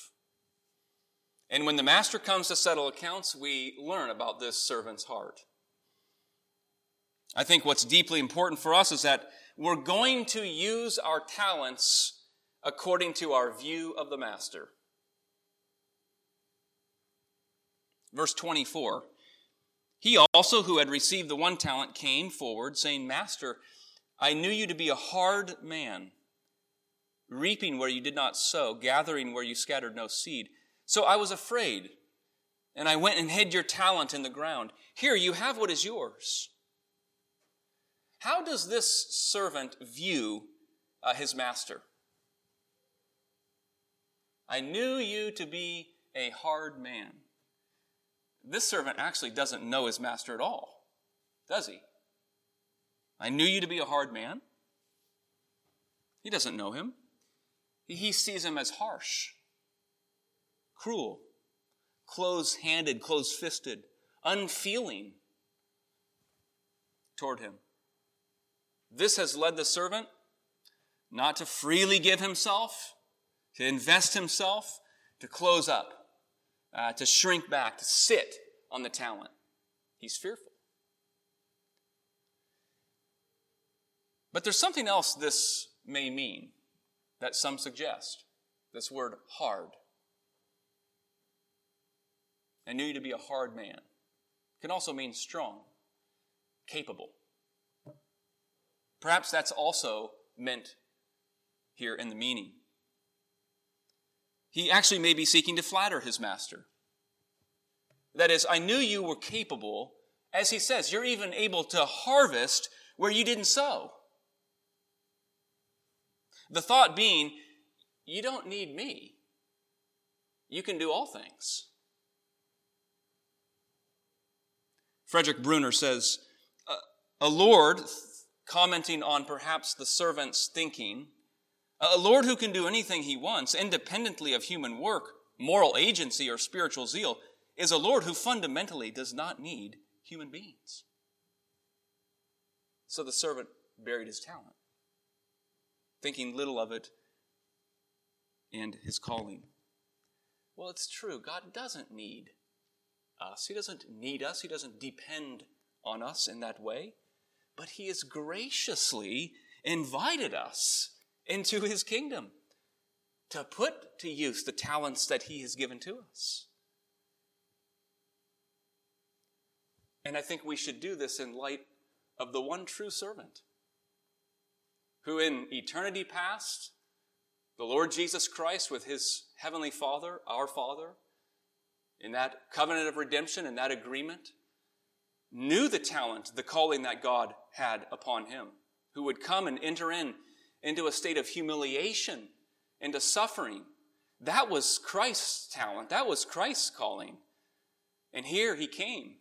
And 1.51 1.67
when 1.67 1.77
the 1.77 1.83
master 1.83 2.19
comes 2.19 2.49
to 2.49 2.57
settle 2.57 2.89
accounts, 2.89 3.37
we 3.37 3.77
learn 3.79 4.09
about 4.09 4.41
this 4.41 4.57
servant's 4.57 5.05
heart. 5.05 5.41
I 7.37 7.45
think 7.45 7.67
what's 7.67 7.85
deeply 7.85 8.21
important 8.21 8.59
for 8.59 8.73
us 8.73 8.91
is 8.91 9.03
that 9.03 9.29
we're 9.59 9.77
going 9.77 10.25
to 10.27 10.47
use 10.47 10.99
our 10.99 11.21
talents 11.21 12.25
according 12.63 13.13
to 13.15 13.33
our 13.33 13.53
view 13.55 13.93
of 13.99 14.09
the 14.09 14.17
master. 14.17 14.69
Verse 18.15 18.33
24. 18.33 19.03
He 20.03 20.19
also, 20.35 20.65
who 20.65 20.79
had 20.79 20.91
received 20.91 21.29
the 21.29 21.37
one 21.37 21.57
talent, 21.57 21.95
came 21.95 22.29
forward, 22.29 22.77
saying, 22.77 23.07
Master, 23.07 23.59
I 24.19 24.35
knew 24.35 24.49
you 24.51 24.67
to 24.67 24.75
be 24.75 24.89
a 24.89 24.97
hard 24.97 25.55
man, 25.63 26.11
reaping 27.31 27.79
where 27.79 27.89
you 27.89 28.01
did 28.01 28.17
not 28.17 28.37
sow, 28.37 28.75
gathering 28.75 29.33
where 29.33 29.45
you 29.45 29.55
scattered 29.55 29.95
no 29.95 30.09
seed. 30.09 30.49
So 30.87 31.05
I 31.05 31.15
was 31.15 31.31
afraid, 31.31 31.91
and 32.75 32.89
I 32.89 32.97
went 32.97 33.21
and 33.21 33.31
hid 33.31 33.55
your 33.55 33.63
talent 33.63 34.13
in 34.13 34.25
the 34.25 34.29
ground. 34.29 34.73
Here, 34.97 35.15
you 35.15 35.35
have 35.35 35.57
what 35.57 35.71
is 35.71 35.85
yours. 35.85 36.49
How 38.19 38.43
does 38.43 38.69
this 38.69 39.07
servant 39.09 39.77
view 39.81 40.49
uh, 41.05 41.15
his 41.15 41.33
master? 41.33 41.83
I 44.49 44.61
knew 44.61 44.97
you 44.97 45.31
to 45.31 45.47
be 45.47 45.91
a 46.17 46.31
hard 46.31 46.83
man. 46.83 47.13
This 48.45 48.65
servant 48.65 48.99
actually 48.99 49.31
doesn't 49.31 49.63
know 49.63 49.87
his 49.87 50.01
master 50.01 50.35
at 50.35 50.41
all, 50.41 50.87
does 51.49 51.67
he? 51.67 51.81
I 53.21 53.29
knew 53.29 53.45
you 53.45 53.61
to 53.61 53.69
be 53.69 53.79
a 53.79 53.85
hard 53.85 54.13
man. 54.13 54.41
He 56.23 56.31
doesn't 56.31 56.57
know 56.57 56.73
him. 56.73 56.95
He 57.87 58.13
sees 58.13 58.45
him 58.45 58.59
as 58.59 58.71
harsh, 58.71 59.31
cruel, 60.75 61.21
close 62.07 62.57
handed, 62.57 63.01
close 63.01 63.35
fisted, 63.35 63.83
unfeeling 64.25 65.13
toward 67.17 67.41
him. 67.41 67.55
This 68.91 69.17
has 69.17 69.37
led 69.37 69.57
the 69.57 69.65
servant 69.65 70.07
not 71.11 71.37
to 71.37 71.47
freely 71.47 71.99
give 71.99 72.21
himself, 72.21 72.95
to 73.57 73.65
invest 73.65 74.15
himself, 74.15 74.81
to 75.21 75.29
close 75.29 75.69
up 75.69 76.02
uh, 76.75 76.93
to 76.93 77.07
shrink 77.07 77.51
back, 77.51 77.79
to 77.79 77.85
sit 77.85 78.35
on 78.71 78.83
the 78.83 78.89
talent. 78.89 79.31
He's 79.99 80.17
fearful. 80.17 80.53
But 84.33 84.45
there's 84.45 84.59
something 84.59 84.89
else 84.89 85.15
this 85.15 85.69
may 85.87 86.09
mean 86.09 86.51
that 87.21 87.35
some 87.35 87.59
suggest 87.59 88.25
this 88.73 88.91
word 88.91 89.15
hard. 89.39 89.69
I 92.67 92.73
knew 92.73 92.85
you 92.85 92.95
to 92.95 93.01
be 93.01 93.13
a 93.13 93.19
hard 93.19 93.55
man. 93.55 93.77
It 93.77 94.61
can 94.63 94.71
also 94.71 94.93
mean 94.93 95.13
strong, 95.13 95.61
capable. 96.67 97.11
Perhaps 99.01 99.31
that's 99.31 99.51
also 99.51 100.13
meant 100.39 100.77
here 101.75 101.95
in 101.95 102.09
the 102.09 102.15
meaning. 102.15 102.53
He 104.53 104.71
actually 104.71 105.01
may 105.01 105.15
be 105.15 105.25
seeking 105.25 105.57
to 105.57 105.63
flatter 105.63 105.99
his 106.01 106.21
master. 106.21 106.67
That 108.15 108.31
is, 108.31 108.47
I 108.49 108.59
knew 108.59 108.77
you 108.77 109.03
were 109.03 109.17
capable, 109.17 109.95
as 110.33 110.51
he 110.51 110.59
says, 110.59 110.93
you're 110.93 111.05
even 111.05 111.33
able 111.33 111.65
to 111.65 111.87
harvest 111.87 112.69
where 112.97 113.11
you 113.11 113.25
didn't 113.25 113.47
sow. 113.47 113.91
The 116.51 116.61
thought 116.61 116.95
being, 116.95 117.33
you 118.05 118.21
don't 118.21 118.47
need 118.47 118.75
me. 118.75 119.15
You 120.51 120.63
can 120.63 120.77
do 120.77 120.93
all 120.93 121.07
things. 121.07 121.69
Frederick 125.07 125.43
Bruner 125.43 125.73
says, 125.73 126.19
a 127.23 127.29
Lord, 127.29 127.81
commenting 128.47 129.03
on 129.03 129.25
perhaps 129.25 129.73
the 129.73 129.87
servant's 129.87 130.51
thinking, 130.53 131.07
a 131.83 131.99
Lord 131.99 132.25
who 132.25 132.37
can 132.37 132.53
do 132.53 132.69
anything 132.69 133.03
he 133.03 133.17
wants, 133.17 133.55
independently 133.55 134.33
of 134.33 134.45
human 134.45 134.79
work, 134.79 135.11
moral 135.39 135.75
agency, 135.77 136.31
or 136.31 136.39
spiritual 136.39 136.87
zeal, 136.87 137.19
is 137.57 137.73
a 137.73 137.77
Lord 137.77 138.05
who 138.05 138.15
fundamentally 138.15 138.91
does 138.91 139.13
not 139.13 139.41
need 139.41 139.77
human 140.05 140.31
beings. 140.31 140.85
So 142.87 143.03
the 143.03 143.13
servant 143.13 143.49
buried 143.79 144.07
his 144.07 144.21
talent, 144.21 144.55
thinking 146.03 146.37
little 146.37 146.61
of 146.61 146.71
it 146.71 146.91
and 148.53 148.77
his 148.85 148.99
calling. 148.99 149.43
Well, 150.57 150.71
it's 150.71 150.89
true. 150.89 151.21
God 151.21 151.53
doesn't 151.53 151.91
need 151.91 152.31
us. 153.21 153.47
He 153.47 153.55
doesn't 153.55 153.87
need 153.91 154.23
us. 154.23 154.43
He 154.43 154.49
doesn't 154.49 154.79
depend 154.79 155.45
on 155.85 156.03
us 156.03 156.29
in 156.29 156.41
that 156.41 156.61
way. 156.61 156.95
But 157.57 157.71
he 157.71 157.89
has 157.89 158.03
graciously 158.03 159.33
invited 159.65 160.35
us 160.35 160.92
into 161.27 161.61
his 161.61 161.83
kingdom 161.83 162.31
to 163.31 163.45
put 163.45 163.99
to 164.01 164.11
use 164.11 164.45
the 164.45 164.53
talents 164.53 165.07
that 165.07 165.25
he 165.25 165.41
has 165.43 165.55
given 165.55 165.79
to 165.81 165.99
us. 166.11 166.47
And 170.05 170.17
I 170.17 170.21
think 170.21 170.45
we 170.45 170.57
should 170.57 170.81
do 170.81 170.97
this 170.97 171.21
in 171.21 171.35
light 171.35 171.61
of 172.19 172.33
the 172.33 172.41
one 172.41 172.65
true 172.65 172.91
servant 172.91 173.41
who 175.05 175.19
in 175.19 175.47
eternity 175.51 176.05
past, 176.05 176.71
the 177.59 177.65
Lord 177.65 177.91
Jesus 177.91 178.29
Christ 178.29 178.71
with 178.71 178.85
his 178.85 179.25
heavenly 179.37 179.71
Father, 179.71 180.21
our 180.27 180.47
Father, 180.47 180.91
in 182.01 182.13
that 182.13 182.37
covenant 182.53 182.89
of 182.89 182.97
redemption, 182.97 183.47
in 183.47 183.55
that 183.57 183.71
agreement, 183.71 184.31
knew 185.33 185.69
the 185.69 185.79
talent, 185.79 186.33
the 186.35 186.43
calling 186.43 186.83
that 186.83 187.03
God 187.03 187.35
had 187.53 187.87
upon 187.91 188.27
him, 188.27 188.49
who 188.95 189.05
would 189.05 189.21
come 189.21 189.47
and 189.47 189.59
enter 189.63 189.91
in 189.91 190.15
into 190.63 190.87
a 190.87 190.93
state 190.93 191.19
of 191.19 191.29
humiliation, 191.29 192.29
into 192.81 193.01
suffering. 193.01 193.63
That 194.21 194.49
was 194.49 194.79
Christ's 194.79 195.53
talent. 195.53 195.91
That 195.91 196.07
was 196.07 196.25
Christ's 196.25 196.71
calling. 196.71 197.17
And 198.13 198.27
here 198.27 198.55
he 198.55 198.67
came, 198.67 199.15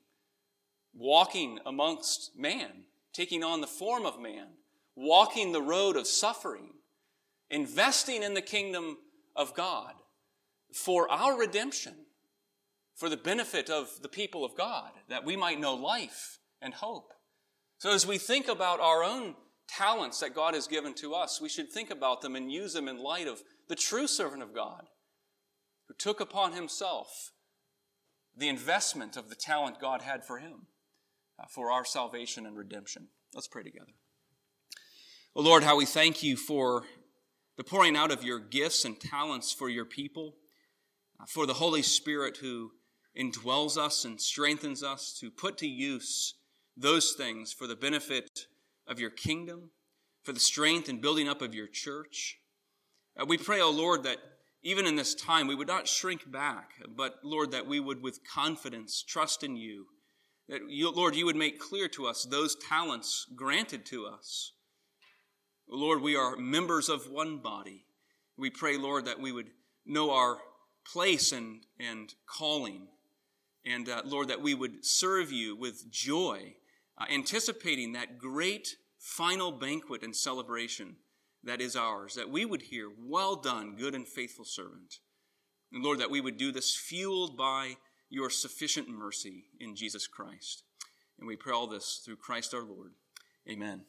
walking 0.94 1.60
amongst 1.66 2.38
man, 2.38 2.84
taking 3.14 3.44
on 3.44 3.62
the 3.62 3.68
form 3.68 4.06
of 4.06 4.20
man, 4.20 4.48
walking 4.96 5.52
the 5.52 5.62
road 5.62 5.96
of 5.96 6.08
suffering, 6.08 6.74
investing 7.50 8.24
in 8.24 8.34
the 8.34 8.42
kingdom 8.42 8.98
of 9.36 9.56
God 9.56 9.94
for 10.74 11.10
our 11.12 11.38
redemption, 11.38 11.94
for 12.96 13.10
the 13.10 13.18
benefit 13.18 13.70
of 13.70 13.90
the 14.02 14.10
people 14.10 14.46
of 14.46 14.56
God, 14.56 14.92
that 15.10 15.26
we 15.26 15.36
might 15.36 15.60
know 15.60 15.74
life 15.74 16.40
and 16.62 16.74
hope. 16.74 17.14
So 17.78 17.92
as 17.92 18.06
we 18.06 18.18
think 18.18 18.48
about 18.48 18.80
our 18.80 19.04
own 19.04 19.36
talents 19.78 20.20
that 20.20 20.36
God 20.36 20.54
has 20.54 20.68
given 20.68 20.94
to 20.96 21.14
us, 21.14 21.40
we 21.42 21.50
should 21.50 21.72
think 21.72 21.90
about 21.90 22.22
them 22.22 22.36
and 22.36 22.52
use 22.52 22.74
them 22.74 22.88
in 22.88 22.98
light 22.98 23.28
of 23.28 23.42
the 23.68 23.76
true 23.76 24.08
servant 24.08 24.44
of 24.44 24.54
God 24.54 24.88
who 25.88 25.94
took 25.98 26.20
upon 26.20 26.54
himself 26.54 27.32
the 28.36 28.50
investment 28.50 29.18
of 29.18 29.30
the 29.30 29.36
talent 29.36 29.80
God 29.80 30.02
had 30.02 30.24
for 30.24 30.40
him 30.40 30.68
uh, 31.40 31.46
for 31.50 31.72
our 31.72 31.86
salvation 31.86 32.46
and 32.46 32.58
redemption. 32.58 33.08
Let's 33.34 33.48
pray 33.48 33.64
together. 33.64 33.92
Oh 35.36 35.42
Lord, 35.42 35.64
how 35.64 35.78
we 35.78 35.86
thank 35.86 36.24
you 36.24 36.36
for 36.36 36.84
the 37.58 37.64
pouring 37.64 37.96
out 37.96 38.12
of 38.12 38.24
your 38.24 38.40
gifts 38.40 38.86
and 38.86 39.00
talents 39.00 39.54
for 39.54 39.70
your 39.70 39.86
people, 39.86 40.36
uh, 41.20 41.26
for 41.28 41.46
the 41.46 41.54
Holy 41.54 41.82
Spirit 41.82 42.38
who 42.38 42.72
indwells 43.18 43.78
us 43.78 44.06
and 44.06 44.20
strengthens 44.20 44.84
us 44.84 45.18
to 45.20 45.30
put 45.30 45.58
to 45.58 45.68
use 45.68 46.36
those 46.76 47.14
things 47.18 47.54
for 47.54 47.68
the 47.68 47.76
benefit 47.76 48.48
of 48.92 49.00
your 49.00 49.10
kingdom, 49.10 49.72
for 50.24 50.34
the 50.34 50.40
strength 50.40 50.90
and 50.90 51.02
building 51.02 51.28
up 51.28 51.42
of 51.42 51.56
your 51.56 51.68
church. 51.68 52.38
Uh, 53.20 53.26
we 53.26 53.38
pray, 53.38 53.60
O 53.60 53.68
oh 53.68 53.72
Lord, 53.72 54.04
that 54.04 54.18
even 54.62 54.86
in 54.86 54.96
this 54.96 55.16
time 55.16 55.48
we 55.48 55.56
would 55.56 55.68
not 55.68 55.88
shrink 55.88 56.30
back, 56.32 56.74
but 56.96 57.16
Lord, 57.24 57.52
that 57.52 57.66
we 57.66 57.80
would 57.80 58.04
with 58.04 58.20
confidence 58.24 59.02
trust 59.02 59.44
in 59.44 59.56
you. 59.56 59.88
That 60.50 60.70
you, 60.70 60.92
Lord, 60.92 61.16
you 61.16 61.26
would 61.26 61.36
make 61.36 61.60
clear 61.60 61.88
to 61.90 62.06
us 62.06 62.26
those 62.26 62.56
talents 62.56 63.26
granted 63.36 63.86
to 63.88 64.06
us 64.06 64.52
Lord, 65.74 66.02
we 66.02 66.18
are 66.18 66.36
members 66.36 66.90
of 66.90 67.10
one 67.10 67.38
body. 67.38 67.86
We 68.36 68.50
pray, 68.50 68.78
Lord, 68.78 69.06
that 69.06 69.22
we 69.22 69.32
would 69.32 69.52
know 69.86 70.12
our 70.12 70.40
place 70.86 71.32
and, 71.32 71.62
and 71.80 72.14
calling. 72.26 72.88
And 73.66 73.88
uh, 73.88 74.02
Lord, 74.04 74.28
that 74.28 74.42
we 74.42 74.54
would 74.54 74.86
serve 74.86 75.32
you 75.32 75.56
with 75.56 75.90
joy, 75.90 76.56
uh, 76.98 77.06
anticipating 77.10 77.94
that 77.94 78.18
great 78.18 78.76
final 79.02 79.52
banquet 79.52 80.04
and 80.04 80.16
celebration 80.16 80.96
that 81.44 81.60
is 81.60 81.76
ours, 81.76 82.14
that 82.14 82.30
we 82.30 82.46
would 82.46 82.62
hear, 82.62 82.90
Well 82.98 83.36
done, 83.36 83.76
good 83.76 83.96
and 83.96 84.08
faithful 84.08 84.46
servant. 84.46 85.00
And 85.74 85.84
Lord, 85.84 86.00
that 86.00 86.12
we 86.12 86.22
would 86.22 86.38
do 86.38 86.52
this 86.52 86.76
fueled 86.76 87.36
by 87.36 87.78
your 88.10 88.30
sufficient 88.30 88.90
mercy 88.90 89.46
in 89.60 89.76
Jesus 89.76 90.06
Christ. 90.06 90.64
And 91.18 91.28
we 91.28 91.36
pray 91.36 91.54
all 91.54 91.68
this 91.68 92.02
through 92.06 92.18
Christ 92.18 92.54
our 92.54 92.64
Lord. 92.64 92.92
Amen. 93.50 93.86